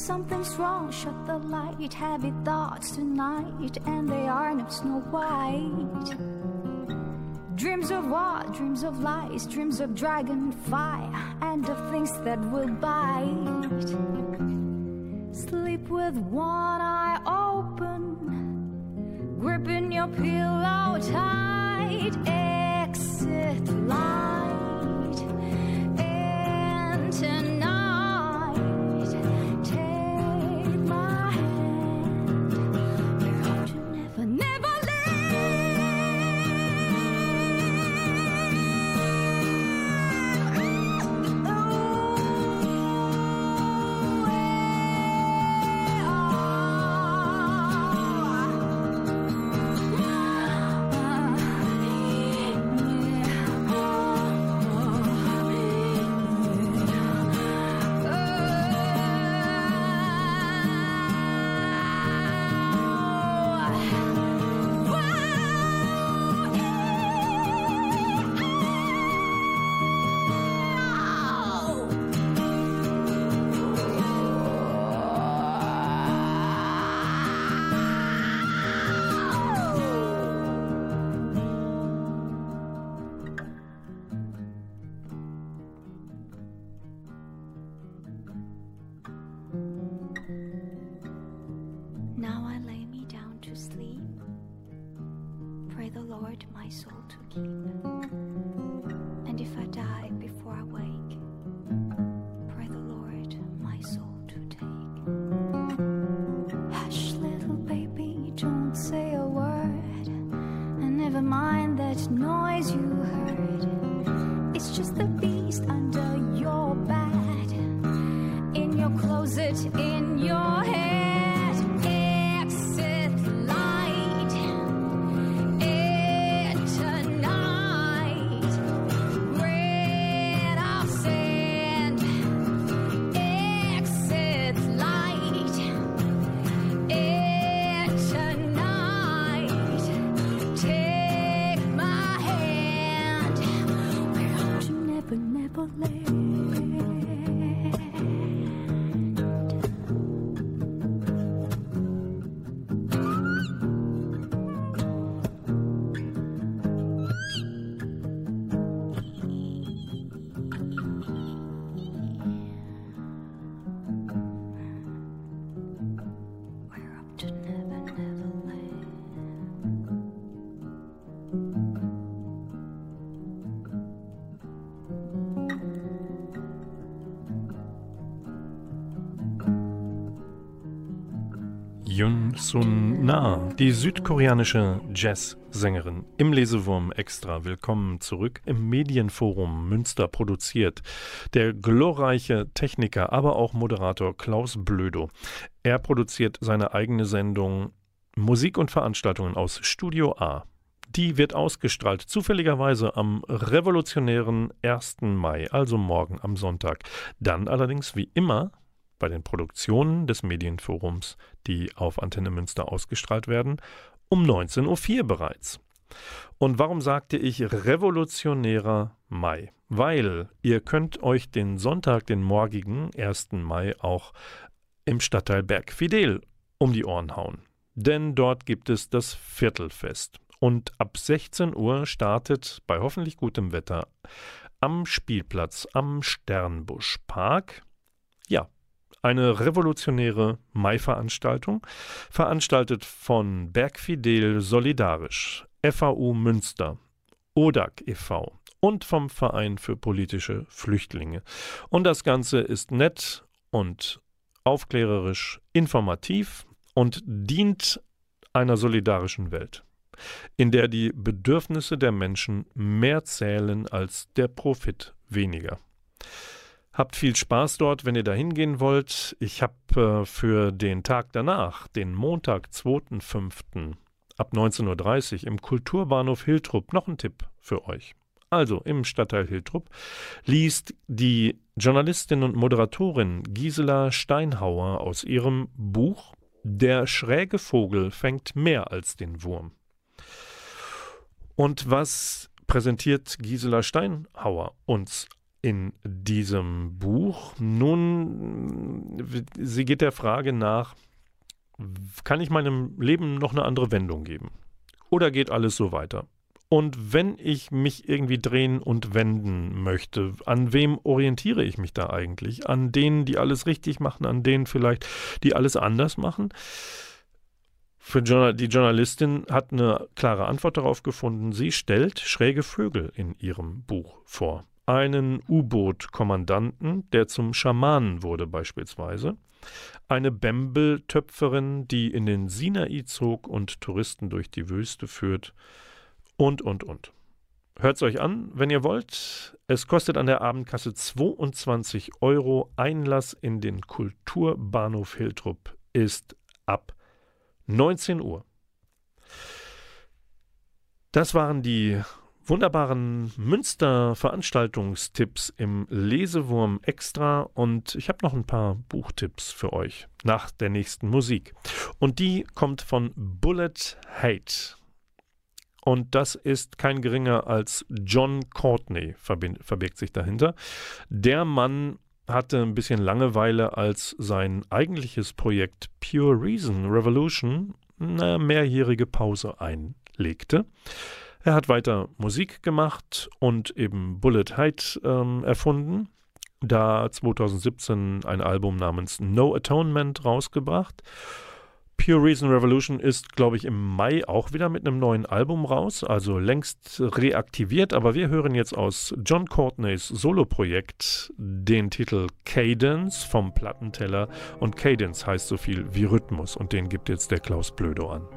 Something's 0.05 0.55
wrong, 0.57 0.91
shut 0.91 1.25
the 1.25 1.39
light. 1.39 1.91
Heavy 1.91 2.31
thoughts 2.43 2.91
tonight, 2.91 3.79
and 3.87 4.07
they 4.07 4.27
aren't 4.27 4.71
snow 4.71 4.99
white. 5.09 6.15
Dreams 7.55 7.89
of 7.89 8.07
what? 8.07 8.53
Dreams 8.53 8.83
of 8.83 8.99
lies, 8.99 9.47
dreams 9.47 9.79
of 9.79 9.95
dragon 9.95 10.51
fire, 10.51 11.11
and 11.41 11.67
of 11.67 11.89
things 11.89 12.11
that 12.19 12.39
will 12.51 12.67
bite. 12.67 13.89
Sleep 15.33 15.89
with 15.89 16.13
one 16.13 16.81
eye 16.81 17.19
open, 17.25 19.39
gripping 19.39 19.91
your 19.91 20.09
pillow 20.09 20.99
tight. 21.01 22.15
Exit 22.27 23.67
light, 23.87 24.14
My 96.53 96.69
soul 96.69 96.91
to 97.09 97.15
keep. 97.29 97.84
Sun 182.37 183.05
Na, 183.05 183.49
die 183.57 183.71
südkoreanische 183.71 184.81
Jazzsängerin, 184.93 186.03
im 186.17 186.33
Lesewurm 186.33 186.91
extra. 186.91 187.45
Willkommen 187.45 188.01
zurück 188.01 188.41
im 188.45 188.67
Medienforum 188.69 189.69
Münster 189.69 190.09
produziert. 190.09 190.81
Der 191.33 191.53
glorreiche 191.53 192.47
Techniker, 192.53 193.13
aber 193.13 193.37
auch 193.37 193.53
Moderator 193.53 194.17
Klaus 194.17 194.57
Blödo. 194.57 195.09
Er 195.63 195.79
produziert 195.79 196.37
seine 196.41 196.73
eigene 196.73 197.05
Sendung 197.05 197.71
Musik 198.17 198.57
und 198.57 198.69
Veranstaltungen 198.69 199.35
aus 199.35 199.59
Studio 199.63 200.17
A. 200.17 200.43
Die 200.89 201.17
wird 201.17 201.33
ausgestrahlt, 201.33 202.01
zufälligerweise 202.01 202.97
am 202.97 203.23
revolutionären 203.29 204.51
1. 204.61 204.97
Mai, 205.01 205.49
also 205.51 205.77
morgen 205.77 206.19
am 206.21 206.35
Sonntag. 206.35 206.83
Dann 207.19 207.47
allerdings 207.47 207.95
wie 207.95 208.09
immer 208.13 208.51
bei 208.99 209.09
den 209.09 209.23
Produktionen 209.23 210.07
des 210.07 210.23
Medienforums, 210.23 211.17
die 211.47 211.75
auf 211.75 212.01
Antenne 212.01 212.29
Münster 212.29 212.71
ausgestrahlt 212.71 213.27
werden, 213.27 213.57
um 214.09 214.23
19.04 214.23 214.97
Uhr 214.97 215.03
bereits. 215.07 215.59
Und 216.37 216.59
warum 216.59 216.81
sagte 216.81 217.17
ich 217.17 217.41
revolutionärer 217.41 218.95
Mai? 219.07 219.51
Weil 219.69 220.29
ihr 220.41 220.59
könnt 220.59 221.01
euch 221.01 221.29
den 221.29 221.57
Sonntag, 221.57 222.05
den 222.05 222.21
morgigen 222.21 222.91
1. 222.97 223.29
Mai, 223.33 223.75
auch 223.79 224.13
im 224.85 224.99
Stadtteil 224.99 225.43
Bergfidel 225.43 226.21
um 226.57 226.73
die 226.73 226.85
Ohren 226.85 227.15
hauen. 227.15 227.39
Denn 227.73 228.15
dort 228.15 228.45
gibt 228.45 228.69
es 228.69 228.89
das 228.89 229.13
Viertelfest. 229.13 230.19
Und 230.39 230.71
ab 230.77 230.97
16 230.97 231.55
Uhr 231.55 231.85
startet 231.85 232.59
bei 232.67 232.79
hoffentlich 232.79 233.17
gutem 233.17 233.51
Wetter 233.51 233.87
am 234.59 234.85
Spielplatz 234.85 235.67
am 235.73 236.01
Sternbuschpark, 236.01 237.63
ja, 238.27 238.49
eine 239.05 239.39
revolutionäre 239.39 240.39
Mai-Veranstaltung, 240.53 241.65
veranstaltet 242.09 242.83
von 242.83 243.51
Bergfidel 243.51 244.41
Solidarisch, 244.41 245.45
FAU 245.63 246.15
Münster, 246.15 246.79
ODAC 247.35 247.83
e.V. 247.85 248.39
und 248.61 248.83
vom 248.83 249.11
Verein 249.11 249.59
für 249.59 249.77
politische 249.77 250.47
Flüchtlinge. 250.49 251.21
Und 251.69 251.83
das 251.83 252.03
Ganze 252.03 252.39
ist 252.39 252.71
nett 252.71 253.23
und 253.51 254.01
aufklärerisch, 254.43 255.39
informativ 255.53 256.47
und 256.73 257.03
dient 257.05 257.79
einer 258.33 258.57
solidarischen 258.57 259.31
Welt, 259.31 259.63
in 260.35 260.49
der 260.49 260.67
die 260.67 260.91
Bedürfnisse 260.91 261.77
der 261.77 261.91
Menschen 261.91 262.47
mehr 262.55 263.03
zählen 263.03 263.67
als 263.67 264.11
der 264.15 264.29
Profit 264.29 264.95
weniger. 265.09 265.59
Habt 266.75 266.97
viel 266.97 267.15
Spaß 267.15 267.57
dort, 267.57 267.85
wenn 267.85 267.95
ihr 267.95 268.03
da 268.03 268.11
hingehen 268.11 268.59
wollt. 268.59 269.15
Ich 269.21 269.41
habe 269.41 270.01
äh, 270.01 270.05
für 270.05 270.51
den 270.51 270.83
Tag 270.83 271.13
danach, 271.13 271.69
den 271.69 271.95
Montag, 271.95 272.49
2.5. 272.49 273.75
ab 274.17 274.33
19.30 274.33 275.21
Uhr 275.21 275.27
im 275.27 275.41
Kulturbahnhof 275.41 276.25
Hiltrup 276.25 276.73
noch 276.73 276.87
einen 276.87 276.97
Tipp 276.97 277.23
für 277.39 277.65
euch. 277.69 277.95
Also 278.29 278.59
im 278.59 278.83
Stadtteil 278.83 279.25
Hiltrup 279.25 279.69
liest 280.25 280.75
die 280.87 281.39
Journalistin 281.55 282.23
und 282.23 282.35
Moderatorin 282.35 283.23
Gisela 283.23 283.93
Steinhauer 283.93 284.81
aus 284.81 285.05
ihrem 285.05 285.47
Buch 285.55 286.13
Der 286.43 286.87
schräge 286.87 287.39
Vogel 287.39 287.89
fängt 287.89 288.35
mehr 288.35 288.73
als 288.73 288.97
den 288.97 289.23
Wurm. 289.23 289.53
Und 291.37 291.69
was 291.69 292.29
präsentiert 292.47 293.17
Gisela 293.19 293.63
Steinhauer 293.63 294.55
uns 294.65 295.07
in 295.45 295.73
diesem 295.83 296.79
Buch? 296.79 297.35
Nun, 297.37 298.97
sie 299.39 299.63
geht 299.63 299.81
der 299.81 299.91
Frage 299.91 300.33
nach, 300.33 300.73
kann 302.03 302.19
ich 302.19 302.31
meinem 302.31 302.81
Leben 302.81 303.19
noch 303.19 303.31
eine 303.31 303.45
andere 303.45 303.71
Wendung 303.71 304.03
geben? 304.03 304.31
Oder 304.89 305.11
geht 305.11 305.29
alles 305.29 305.55
so 305.55 305.71
weiter? 305.71 306.07
Und 306.49 306.93
wenn 306.93 307.19
ich 307.19 307.51
mich 307.51 307.87
irgendwie 307.87 308.17
drehen 308.17 308.59
und 308.59 308.95
wenden 308.95 309.61
möchte, 309.61 310.13
an 310.25 310.51
wem 310.51 310.79
orientiere 310.83 311.43
ich 311.43 311.59
mich 311.59 311.73
da 311.73 311.91
eigentlich? 311.91 312.49
An 312.49 312.71
denen, 312.71 313.05
die 313.05 313.19
alles 313.19 313.45
richtig 313.45 313.79
machen, 313.79 314.07
an 314.07 314.23
denen 314.23 314.47
vielleicht, 314.47 314.87
die 315.21 315.35
alles 315.35 315.55
anders 315.55 315.97
machen? 315.97 316.29
Für 317.77 318.01
die 318.01 318.45
Journalistin 318.45 319.27
hat 319.29 319.53
eine 319.53 319.87
klare 319.93 320.25
Antwort 320.25 320.57
darauf 320.57 320.81
gefunden. 320.81 321.33
Sie 321.33 321.51
stellt 321.51 321.99
schräge 321.99 322.41
Vögel 322.41 322.91
in 322.95 323.15
ihrem 323.19 323.61
Buch 323.61 323.97
vor. 324.05 324.43
Einen 324.65 325.21
U-Boot-Kommandanten, 325.27 326.89
der 326.91 327.07
zum 327.07 327.33
Schamanen 327.33 328.01
wurde 328.01 328.25
beispielsweise. 328.25 329.17
Eine 329.87 330.11
Bembel-Töpferin, 330.11 331.67
die 331.67 331.91
in 331.91 332.05
den 332.05 332.29
Sinai 332.29 332.81
zog 332.85 333.27
und 333.27 333.61
Touristen 333.61 334.09
durch 334.09 334.31
die 334.31 334.49
Wüste 334.49 334.87
führt. 334.87 335.33
Und, 336.17 336.41
und, 336.41 336.63
und. 336.63 336.91
Hört's 337.57 337.83
euch 337.83 338.01
an, 338.01 338.31
wenn 338.33 338.49
ihr 338.49 338.63
wollt. 338.63 339.37
Es 339.47 339.67
kostet 339.67 339.97
an 339.97 340.07
der 340.07 340.21
Abendkasse 340.21 340.73
22 340.73 342.01
Euro. 342.01 342.51
Einlass 342.57 343.13
in 343.13 343.39
den 343.39 343.61
Kulturbahnhof 343.61 344.95
Hiltrup 344.95 345.55
ist 345.71 346.17
ab 346.45 346.73
19 347.45 348.01
Uhr. 348.01 348.25
Das 350.91 351.13
waren 351.13 351.43
die 351.43 351.81
wunderbaren 352.25 353.11
Münster-Veranstaltungstipps 353.17 355.33
im 355.37 355.67
Lesewurm 355.69 356.59
Extra 356.63 357.21
und 357.33 357.75
ich 357.75 357.89
habe 357.89 357.99
noch 358.03 358.13
ein 358.13 358.25
paar 358.25 358.55
Buchtipps 358.69 359.31
für 359.31 359.53
euch 359.53 359.87
nach 360.03 360.31
der 360.31 360.49
nächsten 360.49 360.89
Musik. 360.89 361.33
Und 361.79 361.99
die 361.99 362.25
kommt 362.33 362.61
von 362.61 362.91
Bullet 362.95 363.77
Hate. 364.01 364.55
Und 365.63 365.95
das 365.95 366.15
ist 366.15 366.57
kein 366.57 366.81
geringer 366.81 367.27
als 367.27 367.65
John 367.69 368.29
Courtney, 368.29 368.95
verbirgt 368.97 369.77
sich 369.77 369.91
dahinter. 369.91 370.35
Der 370.89 371.25
Mann 371.25 371.79
hatte 372.07 372.41
ein 372.41 372.53
bisschen 372.53 372.79
Langeweile, 372.79 373.57
als 373.57 373.95
sein 373.97 374.43
eigentliches 374.49 375.13
Projekt 375.13 375.69
Pure 375.79 376.21
Reason 376.21 376.69
Revolution 376.69 377.55
eine 377.79 378.19
mehrjährige 378.19 378.85
Pause 378.85 379.41
einlegte. 379.41 380.45
Er 381.25 381.33
hat 381.33 381.49
weiter 381.49 381.89
Musik 381.97 382.43
gemacht 382.43 383.09
und 383.17 383.57
eben 383.57 383.99
Bullet 383.99 384.37
Height 384.37 384.79
ähm, 384.83 385.23
erfunden. 385.23 385.89
Da 386.39 386.87
2017 386.91 388.05
ein 388.05 388.21
Album 388.21 388.57
namens 388.57 388.99
No 388.99 389.33
Atonement 389.33 390.05
rausgebracht. 390.05 390.83
Pure 391.77 392.03
Reason 392.03 392.29
Revolution 392.29 392.79
ist, 392.79 393.15
glaube 393.15 393.37
ich, 393.37 393.45
im 393.45 393.75
Mai 393.75 394.07
auch 394.07 394.33
wieder 394.33 394.49
mit 394.49 394.67
einem 394.67 394.77
neuen 394.77 395.07
Album 395.07 395.45
raus, 395.45 395.83
also 395.83 396.19
längst 396.19 396.79
reaktiviert, 396.79 397.73
aber 397.73 397.95
wir 397.95 398.09
hören 398.09 398.35
jetzt 398.35 398.55
aus 398.55 398.93
John 399.03 399.25
Courtneys 399.25 399.87
Soloprojekt 399.87 401.11
den 401.17 401.71
Titel 401.71 402.05
Cadence 402.25 403.03
vom 403.03 403.33
Plattenteller 403.33 404.09
und 404.39 404.55
Cadence 404.55 405.07
heißt 405.07 405.27
so 405.27 405.37
viel 405.37 405.73
wie 405.73 405.85
Rhythmus 405.85 406.37
und 406.37 406.53
den 406.53 406.69
gibt 406.69 406.87
jetzt 406.87 407.09
der 407.09 407.19
Klaus 407.19 407.53
Blödo 407.55 407.89
an. 407.89 408.07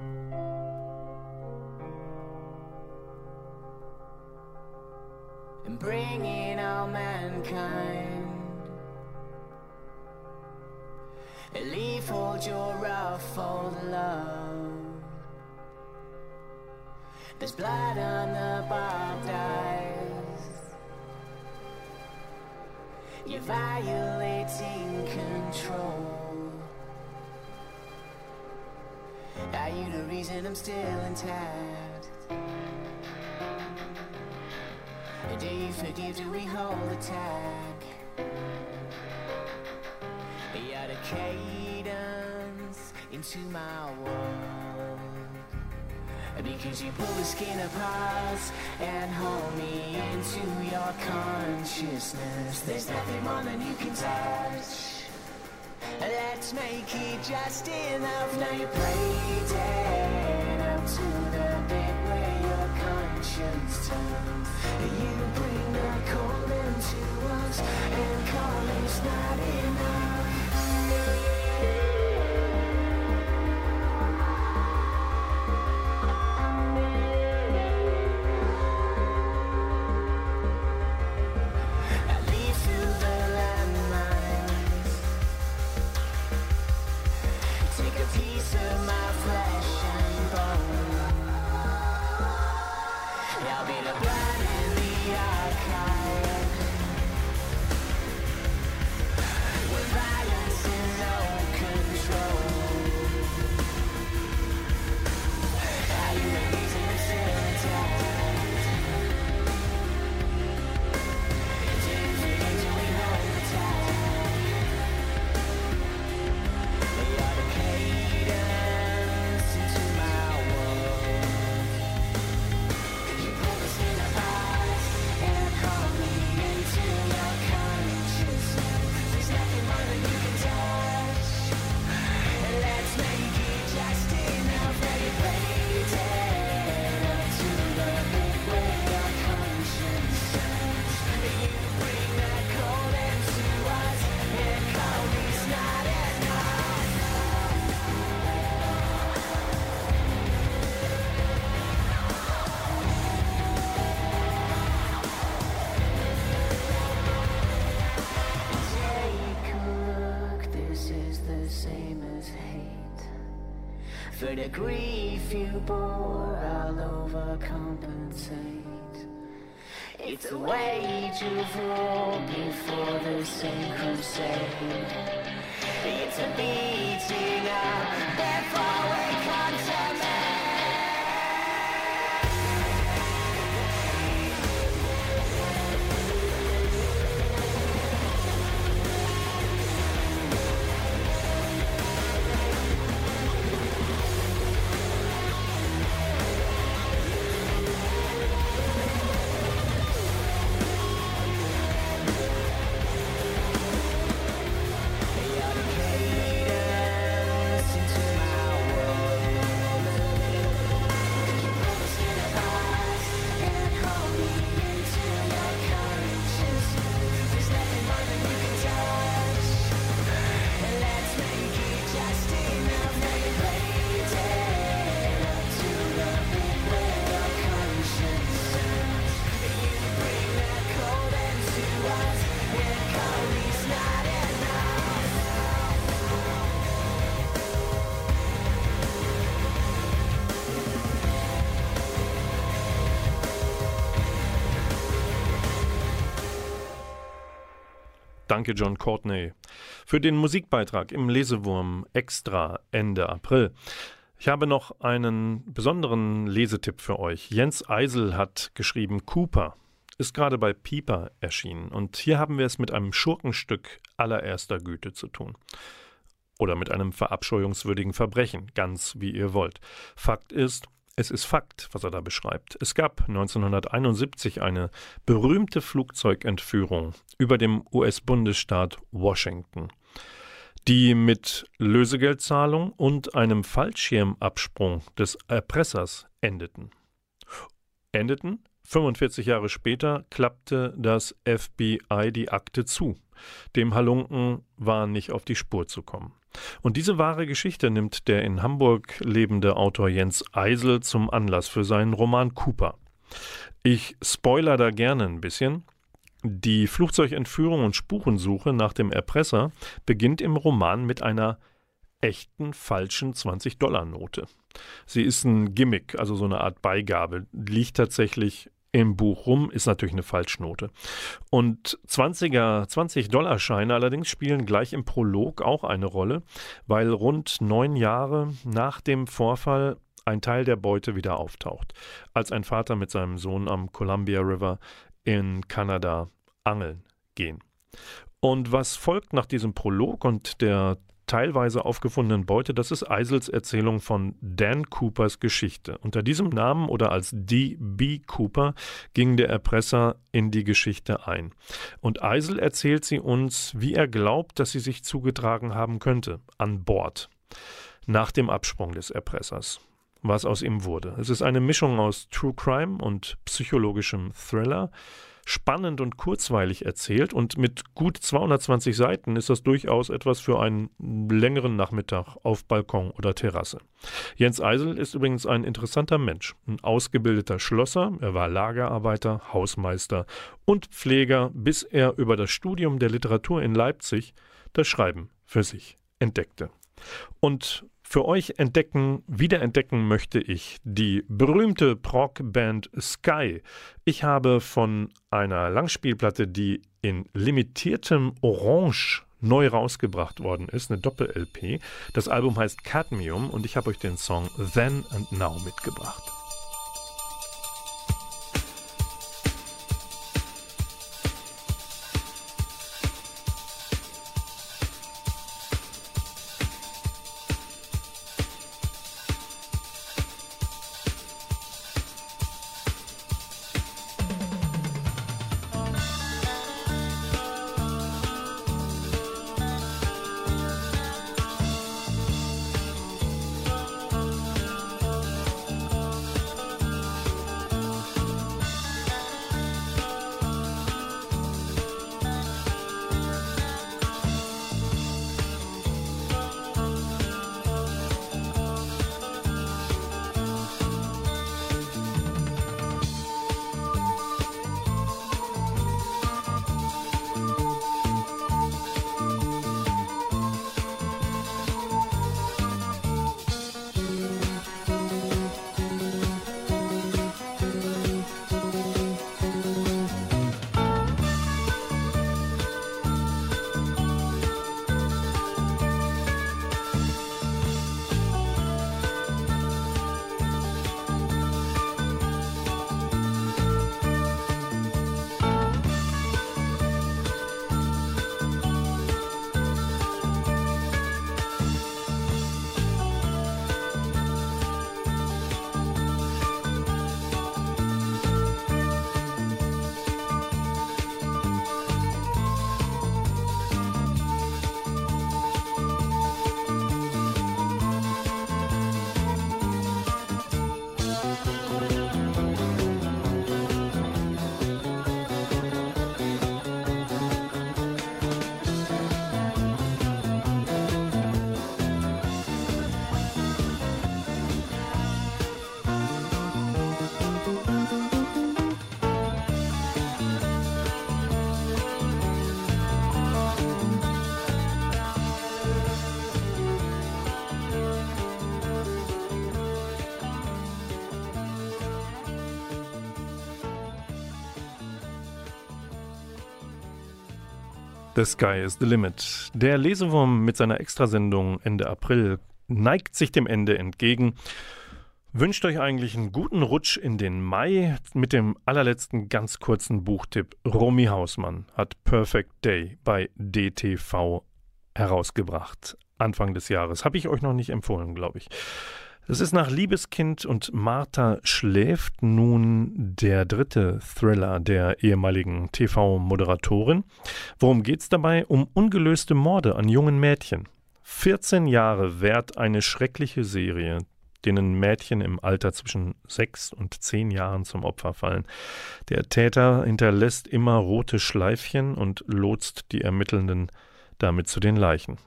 Bringing 5.76 6.58
all 6.58 6.88
mankind 6.88 8.18
A 11.54 11.64
leaf 11.64 12.08
hold 12.08 12.44
your 12.44 12.74
ruffled 12.76 13.82
love. 13.84 14.70
There's 17.38 17.52
blood 17.52 17.96
on 17.96 18.28
the 18.34 18.66
barbed 18.68 19.30
eyes. 19.30 20.42
You're 23.26 23.40
violating 23.40 25.06
control. 25.06 26.52
Are 29.54 29.68
you 29.70 29.90
the 29.90 30.04
reason 30.04 30.46
I'm 30.46 30.54
still 30.54 31.00
intact? 31.06 31.87
Do 35.36 35.46
you 35.46 35.72
forgive? 35.72 36.16
Do 36.16 36.30
we 36.30 36.40
hold 36.40 36.92
attack? 36.92 37.82
You're 40.54 40.88
the 40.88 40.96
cadence 41.04 42.92
into 43.12 43.38
my 43.50 43.92
world. 44.02 44.98
Because 46.42 46.82
you 46.82 46.90
pull 46.92 47.14
the 47.14 47.24
skin 47.24 47.60
apart 47.60 48.38
and 48.80 49.10
hold 49.12 49.56
me 49.58 50.00
into 50.12 50.40
your 50.70 50.94
consciousness. 51.06 52.60
There's 52.60 52.88
nothing 52.88 53.24
more 53.24 53.42
than 53.42 53.60
you 53.66 53.74
can 53.74 53.94
touch. 53.94 55.04
Let's 56.00 56.52
make 56.52 56.94
it 56.94 57.22
just 57.22 57.68
enough. 57.68 58.38
Now 58.40 58.52
you're 58.56 58.68
playing 58.68 60.60
up 60.62 60.86
to 60.86 61.02
the 61.34 61.62
bit 61.68 61.94
where 62.06 62.40
your 62.42 62.68
conscience 62.82 63.88
turns. 63.88 64.37
And 67.60 68.26
call 68.28 68.68
is 68.84 69.02
not 69.04 69.38
enough. 164.38 164.52
grief 164.52 165.32
you 165.32 165.62
bore, 165.66 166.36
I'll 166.36 167.08
overcompensate. 167.08 169.06
It's 169.98 170.30
a 170.30 170.38
wage 170.38 171.22
you've 171.22 171.56
rolled 171.68 172.26
before 172.26 172.98
the 173.00 173.24
same 173.24 173.72
crusade. 173.74 174.86
It's 175.84 176.18
a 176.18 176.28
beating 176.36 177.48
up 177.48 177.98
Danke, 248.38 248.52
John 248.52 248.78
Courtney, 248.78 249.32
für 249.84 250.00
den 250.00 250.14
Musikbeitrag 250.14 250.92
im 250.92 251.08
Lesewurm 251.08 251.84
Extra 251.92 252.60
Ende 252.70 253.08
April. 253.08 253.52
Ich 254.16 254.28
habe 254.28 254.46
noch 254.46 254.80
einen 254.80 255.42
besonderen 255.52 256.28
Lesetipp 256.28 256.80
für 256.80 257.00
euch. 257.00 257.32
Jens 257.32 257.68
Eisel 257.68 258.16
hat 258.16 258.52
geschrieben 258.54 259.04
Cooper, 259.06 259.56
ist 259.98 260.14
gerade 260.14 260.38
bei 260.38 260.52
Pieper 260.52 261.10
erschienen. 261.18 261.70
Und 261.70 261.96
hier 261.96 262.20
haben 262.20 262.38
wir 262.38 262.46
es 262.46 262.60
mit 262.60 262.70
einem 262.70 262.92
Schurkenstück 262.92 263.80
allererster 263.96 264.58
Güte 264.58 264.92
zu 264.92 265.08
tun. 265.08 265.36
Oder 266.38 266.54
mit 266.54 266.70
einem 266.70 266.92
verabscheuungswürdigen 266.92 267.92
Verbrechen, 267.92 268.52
ganz 268.54 268.94
wie 269.00 269.10
ihr 269.10 269.32
wollt. 269.32 269.58
Fakt 269.96 270.30
ist, 270.30 270.68
es 270.98 271.12
ist 271.12 271.26
Fakt, 271.26 271.68
was 271.70 271.84
er 271.84 271.92
da 271.92 272.00
beschreibt. 272.00 272.58
Es 272.60 272.74
gab 272.74 273.08
1971 273.08 274.42
eine 274.42 274.68
berühmte 275.06 275.60
Flugzeugentführung 275.60 276.92
über 277.18 277.38
dem 277.38 277.64
US-Bundesstaat 277.72 278.78
Washington. 278.90 279.68
die 280.66 280.94
mit 280.94 281.46
Lösegeldzahlung 281.56 282.72
und 282.72 283.14
einem 283.14 283.42
Fallschirmabsprung 283.42 284.82
des 284.98 285.16
Erpressers 285.26 286.06
endeten. 286.20 286.72
Endeten 287.92 288.44
45 288.64 289.24
Jahre 289.24 289.48
später 289.48 290.04
klappte 290.10 290.74
das 290.76 291.14
FBI 291.24 292.12
die 292.12 292.28
Akte 292.28 292.66
zu. 292.66 292.96
Dem 293.56 293.72
Halunken 293.72 294.44
war 294.56 294.86
nicht 294.86 295.10
auf 295.10 295.24
die 295.24 295.36
Spur 295.36 295.68
zu 295.68 295.82
kommen. 295.82 296.12
Und 296.62 296.76
diese 296.76 296.98
wahre 296.98 297.26
Geschichte 297.26 297.70
nimmt 297.70 298.08
der 298.08 298.22
in 298.22 298.42
Hamburg 298.42 298.98
lebende 299.00 299.56
Autor 299.56 299.88
Jens 299.88 300.24
Eisel 300.32 300.80
zum 300.80 301.10
Anlass 301.10 301.48
für 301.48 301.64
seinen 301.64 301.92
Roman 301.92 302.34
Cooper. 302.34 302.78
Ich 303.62 303.96
spoiler 304.02 304.56
da 304.56 304.70
gerne 304.70 305.04
ein 305.04 305.20
bisschen. 305.20 305.64
Die 306.22 306.66
Flugzeugentführung 306.66 307.64
und 307.64 307.76
Spurensuche 307.76 308.52
nach 308.52 308.72
dem 308.72 308.90
Erpresser 308.90 309.52
beginnt 309.86 310.20
im 310.20 310.36
Roman 310.36 310.84
mit 310.84 311.02
einer 311.02 311.38
echten 312.00 312.52
falschen 312.52 313.14
20-Dollar-Note. 313.14 314.26
Sie 314.86 315.02
ist 315.02 315.24
ein 315.24 315.54
Gimmick, 315.54 315.98
also 315.98 316.14
so 316.16 316.24
eine 316.24 316.40
Art 316.40 316.62
Beigabe, 316.62 317.26
liegt 317.32 317.76
tatsächlich 317.76 318.50
im 318.72 318.96
Buch 318.96 319.26
rum, 319.26 319.50
ist 319.50 319.66
natürlich 319.66 319.94
eine 319.94 320.02
Falschnote. 320.02 320.70
Und 321.30 321.78
20er, 321.88 322.68
20-Dollar-Scheine 322.68 323.72
allerdings 323.74 324.08
spielen 324.08 324.46
gleich 324.46 324.72
im 324.72 324.84
Prolog 324.84 325.42
auch 325.42 325.64
eine 325.64 325.86
Rolle, 325.86 326.22
weil 326.66 326.90
rund 326.90 327.40
neun 327.40 327.76
Jahre 327.76 328.34
nach 328.44 328.80
dem 328.80 329.06
Vorfall 329.06 329.76
ein 330.04 330.20
Teil 330.20 330.44
der 330.44 330.56
Beute 330.56 330.96
wieder 330.96 331.18
auftaucht, 331.18 331.74
als 332.14 332.32
ein 332.32 332.44
Vater 332.44 332.76
mit 332.76 332.90
seinem 332.90 333.18
Sohn 333.18 333.48
am 333.48 333.72
Columbia 333.72 334.20
River 334.20 334.58
in 335.04 335.46
Kanada 335.48 336.08
angeln 336.44 336.82
gehen. 337.14 337.42
Und 338.20 338.52
was 338.52 338.76
folgt 338.76 339.12
nach 339.12 339.26
diesem 339.26 339.54
Prolog 339.54 340.04
und 340.04 340.40
der 340.40 340.78
teilweise 341.08 341.64
aufgefundenen 341.64 342.24
Beute, 342.24 342.54
das 342.54 342.70
ist 342.70 342.88
Eisels 342.88 343.28
Erzählung 343.28 343.80
von 343.80 344.14
Dan 344.20 344.70
Coopers 344.70 345.18
Geschichte. 345.18 345.78
Unter 345.78 346.04
diesem 346.04 346.28
Namen 346.28 346.68
oder 346.68 346.92
als 346.92 347.10
D.B. 347.12 348.00
Cooper 348.06 348.54
ging 348.94 349.16
der 349.16 349.28
Erpresser 349.28 349.96
in 350.12 350.30
die 350.30 350.44
Geschichte 350.44 351.08
ein. 351.08 351.32
Und 351.80 352.02
Eisel 352.02 352.38
erzählt 352.38 352.84
sie 352.84 353.00
uns, 353.00 353.52
wie 353.56 353.74
er 353.74 353.88
glaubt, 353.88 354.38
dass 354.38 354.52
sie 354.52 354.60
sich 354.60 354.84
zugetragen 354.84 355.54
haben 355.54 355.80
könnte, 355.80 356.20
an 356.36 356.62
Bord, 356.62 357.10
nach 357.86 358.12
dem 358.12 358.30
Absprung 358.30 358.72
des 358.72 358.90
Erpressers 358.90 359.60
was 360.02 360.24
aus 360.24 360.42
ihm 360.42 360.64
wurde. 360.64 360.94
Es 361.00 361.10
ist 361.10 361.22
eine 361.22 361.40
Mischung 361.40 361.80
aus 361.80 362.08
True 362.10 362.32
Crime 362.32 362.78
und 362.80 363.18
psychologischem 363.24 364.12
Thriller, 364.14 364.70
spannend 365.28 365.82
und 365.82 365.98
kurzweilig 365.98 366.64
erzählt 366.64 367.12
und 367.12 367.36
mit 367.36 367.74
gut 367.74 367.98
220 367.98 368.74
Seiten 368.74 369.14
ist 369.14 369.28
das 369.28 369.42
durchaus 369.42 369.90
etwas 369.90 370.20
für 370.20 370.40
einen 370.40 370.70
längeren 370.78 371.54
Nachmittag 371.54 372.16
auf 372.22 372.46
Balkon 372.46 372.90
oder 372.92 373.14
Terrasse. 373.14 373.58
Jens 374.16 374.40
Eisel 374.40 374.78
ist 374.78 374.94
übrigens 374.94 375.26
ein 375.26 375.44
interessanter 375.44 375.98
Mensch, 375.98 376.34
ein 376.46 376.58
ausgebildeter 376.62 377.38
Schlosser, 377.38 377.92
er 378.00 378.14
war 378.14 378.28
Lagerarbeiter, 378.28 379.20
Hausmeister 379.34 380.06
und 380.46 380.64
Pfleger, 380.68 381.30
bis 381.34 381.62
er 381.62 381.98
über 381.98 382.16
das 382.16 382.30
Studium 382.30 382.78
der 382.78 382.88
Literatur 382.88 383.42
in 383.42 383.54
Leipzig 383.54 384.14
das 384.54 384.66
Schreiben 384.66 385.10
für 385.26 385.42
sich 385.42 385.76
entdeckte. 385.98 386.48
Und 387.20 387.66
für 387.88 388.04
euch 388.04 388.34
entdecken, 388.36 389.02
wiederentdecken 389.06 389.88
möchte 389.88 390.20
ich 390.20 390.58
die 390.62 391.04
berühmte 391.08 391.74
Prog-Band 391.74 392.70
Sky. 392.78 393.42
Ich 393.86 394.04
habe 394.04 394.42
von 394.42 394.90
einer 395.10 395.48
Langspielplatte, 395.48 396.28
die 396.28 396.60
in 396.82 397.06
limitiertem 397.14 398.12
Orange 398.20 399.04
neu 399.20 399.48
rausgebracht 399.48 400.22
worden 400.22 400.48
ist, 400.48 400.70
eine 400.70 400.80
Doppel-LP. 400.80 401.60
Das 401.94 402.08
Album 402.08 402.36
heißt 402.36 402.62
Cadmium 402.62 403.30
und 403.30 403.46
ich 403.46 403.56
habe 403.56 403.70
euch 403.70 403.78
den 403.78 403.96
Song 403.96 404.28
Then 404.52 404.84
and 404.90 405.10
Now 405.12 405.40
mitgebracht. 405.42 406.17
The 547.98 548.04
Sky 548.04 548.44
is 548.44 548.56
the 548.60 548.64
Limit. 548.64 549.32
Der 549.34 549.58
Lesewurm 549.58 550.24
mit 550.24 550.36
seiner 550.36 550.60
Extrasendung 550.60 551.40
Ende 551.40 551.68
April 551.68 552.20
neigt 552.46 552.94
sich 552.94 553.10
dem 553.10 553.26
Ende 553.26 553.58
entgegen. 553.58 554.14
Wünscht 555.12 555.44
euch 555.44 555.58
eigentlich 555.58 555.96
einen 555.96 556.12
guten 556.12 556.42
Rutsch 556.42 556.76
in 556.76 556.96
den 556.96 557.20
Mai 557.20 557.76
mit 557.94 558.12
dem 558.12 558.36
allerletzten 558.44 559.08
ganz 559.08 559.40
kurzen 559.40 559.82
Buchtipp. 559.82 560.36
Romy 560.46 560.84
Hausmann 560.84 561.46
hat 561.56 561.82
Perfect 561.82 562.30
Day 562.44 562.78
bei 562.84 563.10
DTV 563.16 564.22
herausgebracht. 564.76 565.76
Anfang 565.98 566.34
des 566.34 566.48
Jahres. 566.48 566.84
Habe 566.84 566.98
ich 566.98 567.08
euch 567.08 567.22
noch 567.22 567.32
nicht 567.32 567.50
empfohlen, 567.50 567.96
glaube 567.96 568.18
ich. 568.18 568.28
Es 569.10 569.20
ist 569.20 569.32
nach 569.32 569.50
Liebeskind 569.50 570.26
und 570.26 570.52
Martha 570.52 571.18
schläft 571.22 572.02
nun 572.02 572.72
der 572.76 573.24
dritte 573.24 573.78
Thriller 573.78 574.38
der 574.38 574.84
ehemaligen 574.84 575.50
TV-Moderatorin. 575.50 576.84
Worum 577.38 577.62
geht's 577.62 577.88
dabei? 577.88 578.26
Um 578.26 578.50
ungelöste 578.52 579.14
Morde 579.14 579.56
an 579.56 579.66
jungen 579.66 579.98
Mädchen. 579.98 580.46
14 580.82 581.46
Jahre 581.46 582.02
währt 582.02 582.36
eine 582.36 582.60
schreckliche 582.60 583.24
Serie, 583.24 583.78
denen 584.26 584.60
Mädchen 584.60 585.00
im 585.00 585.18
Alter 585.24 585.54
zwischen 585.54 585.94
sechs 586.06 586.52
und 586.52 586.74
zehn 586.74 587.10
Jahren 587.10 587.46
zum 587.46 587.64
Opfer 587.64 587.94
fallen. 587.94 588.26
Der 588.90 589.04
Täter 589.04 589.64
hinterlässt 589.64 590.28
immer 590.28 590.56
rote 590.56 590.98
Schleifchen 590.98 591.76
und 591.76 592.04
lotst 592.08 592.66
die 592.72 592.82
Ermittelnden 592.82 593.50
damit 593.96 594.28
zu 594.28 594.38
den 594.38 594.56
Leichen. 594.56 594.98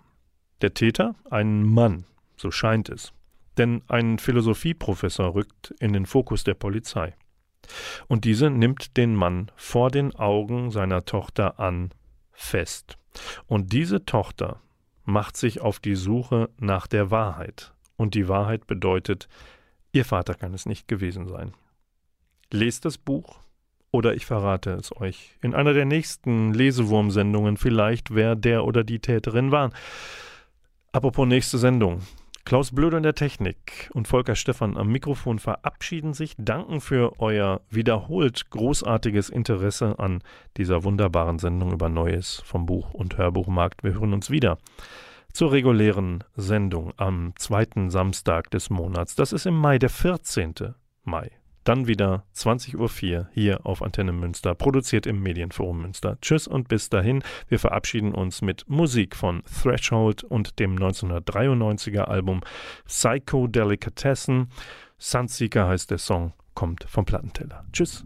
Der 0.63 0.73
Täter? 0.73 1.13
Ein 1.29 1.61
Mann, 1.61 2.05
so 2.35 2.49
scheint 2.49 2.89
es 2.89 3.13
denn 3.57 3.81
ein 3.87 4.17
Philosophieprofessor 4.17 5.33
rückt 5.35 5.73
in 5.79 5.93
den 5.93 6.05
Fokus 6.05 6.43
der 6.43 6.53
Polizei. 6.53 7.15
Und 8.07 8.25
diese 8.25 8.49
nimmt 8.49 8.97
den 8.97 9.15
Mann 9.15 9.51
vor 9.55 9.91
den 9.91 10.15
Augen 10.15 10.71
seiner 10.71 11.05
Tochter 11.05 11.59
an 11.59 11.91
fest. 12.31 12.97
Und 13.47 13.73
diese 13.73 14.05
Tochter 14.05 14.61
macht 15.03 15.37
sich 15.37 15.61
auf 15.61 15.79
die 15.79 15.95
Suche 15.95 16.49
nach 16.57 16.87
der 16.87 17.11
Wahrheit. 17.11 17.73
Und 17.97 18.15
die 18.15 18.27
Wahrheit 18.27 18.67
bedeutet, 18.67 19.27
ihr 19.91 20.05
Vater 20.05 20.33
kann 20.33 20.53
es 20.53 20.65
nicht 20.65 20.87
gewesen 20.87 21.27
sein. 21.27 21.53
Lest 22.51 22.85
das 22.85 22.97
Buch 22.97 23.39
oder 23.91 24.15
ich 24.15 24.25
verrate 24.25 24.71
es 24.71 24.95
euch 24.95 25.37
in 25.41 25.53
einer 25.53 25.73
der 25.73 25.85
nächsten 25.85 26.53
Lesewurmsendungen 26.53 27.57
vielleicht, 27.57 28.15
wer 28.15 28.35
der 28.35 28.65
oder 28.65 28.83
die 28.83 28.99
Täterin 28.99 29.51
war. 29.51 29.71
Apropos 30.93 31.27
nächste 31.27 31.57
Sendung. 31.57 32.01
Klaus 32.43 32.71
Blöde 32.73 32.97
in 32.97 33.03
der 33.03 33.15
Technik 33.15 33.89
und 33.93 34.07
Volker 34.07 34.35
Stephan 34.35 34.77
am 34.77 34.87
Mikrofon 34.87 35.39
verabschieden 35.39 36.13
sich, 36.13 36.35
danken 36.37 36.81
für 36.81 37.19
euer 37.19 37.61
wiederholt 37.69 38.49
großartiges 38.49 39.29
Interesse 39.29 39.99
an 39.99 40.23
dieser 40.57 40.83
wunderbaren 40.83 41.39
Sendung 41.39 41.71
über 41.71 41.89
Neues 41.89 42.41
vom 42.45 42.65
Buch- 42.65 42.93
und 42.93 43.17
Hörbuchmarkt. 43.17 43.83
Wir 43.83 43.93
hören 43.93 44.13
uns 44.13 44.29
wieder 44.29 44.57
zur 45.31 45.51
regulären 45.51 46.23
Sendung 46.35 46.93
am 46.97 47.33
zweiten 47.37 47.89
Samstag 47.89 48.49
des 48.51 48.69
Monats. 48.69 49.15
Das 49.15 49.33
ist 49.33 49.45
im 49.45 49.55
Mai, 49.55 49.77
der 49.77 49.89
14. 49.89 50.73
Mai. 51.03 51.31
Dann 51.63 51.87
wieder 51.87 52.25
20.04 52.35 52.75
Uhr 52.77 53.29
hier 53.33 53.65
auf 53.65 53.81
Antenne 53.81 54.11
Münster, 54.11 54.55
produziert 54.55 55.05
im 55.05 55.21
Medienforum 55.21 55.81
Münster. 55.81 56.17
Tschüss 56.21 56.47
und 56.47 56.67
bis 56.67 56.89
dahin. 56.89 57.23
Wir 57.47 57.59
verabschieden 57.59 58.13
uns 58.13 58.41
mit 58.41 58.67
Musik 58.67 59.15
von 59.15 59.43
Threshold 59.43 60.23
und 60.23 60.59
dem 60.59 60.77
1993er 60.77 62.03
Album 62.03 62.41
Psycho 62.85 63.47
Delicatessen. 63.47 64.49
Sunseeker 64.97 65.67
heißt 65.67 65.91
der 65.91 65.97
Song, 65.97 66.33
kommt 66.53 66.85
vom 66.85 67.05
Plattenteller. 67.05 67.65
Tschüss. 67.71 68.05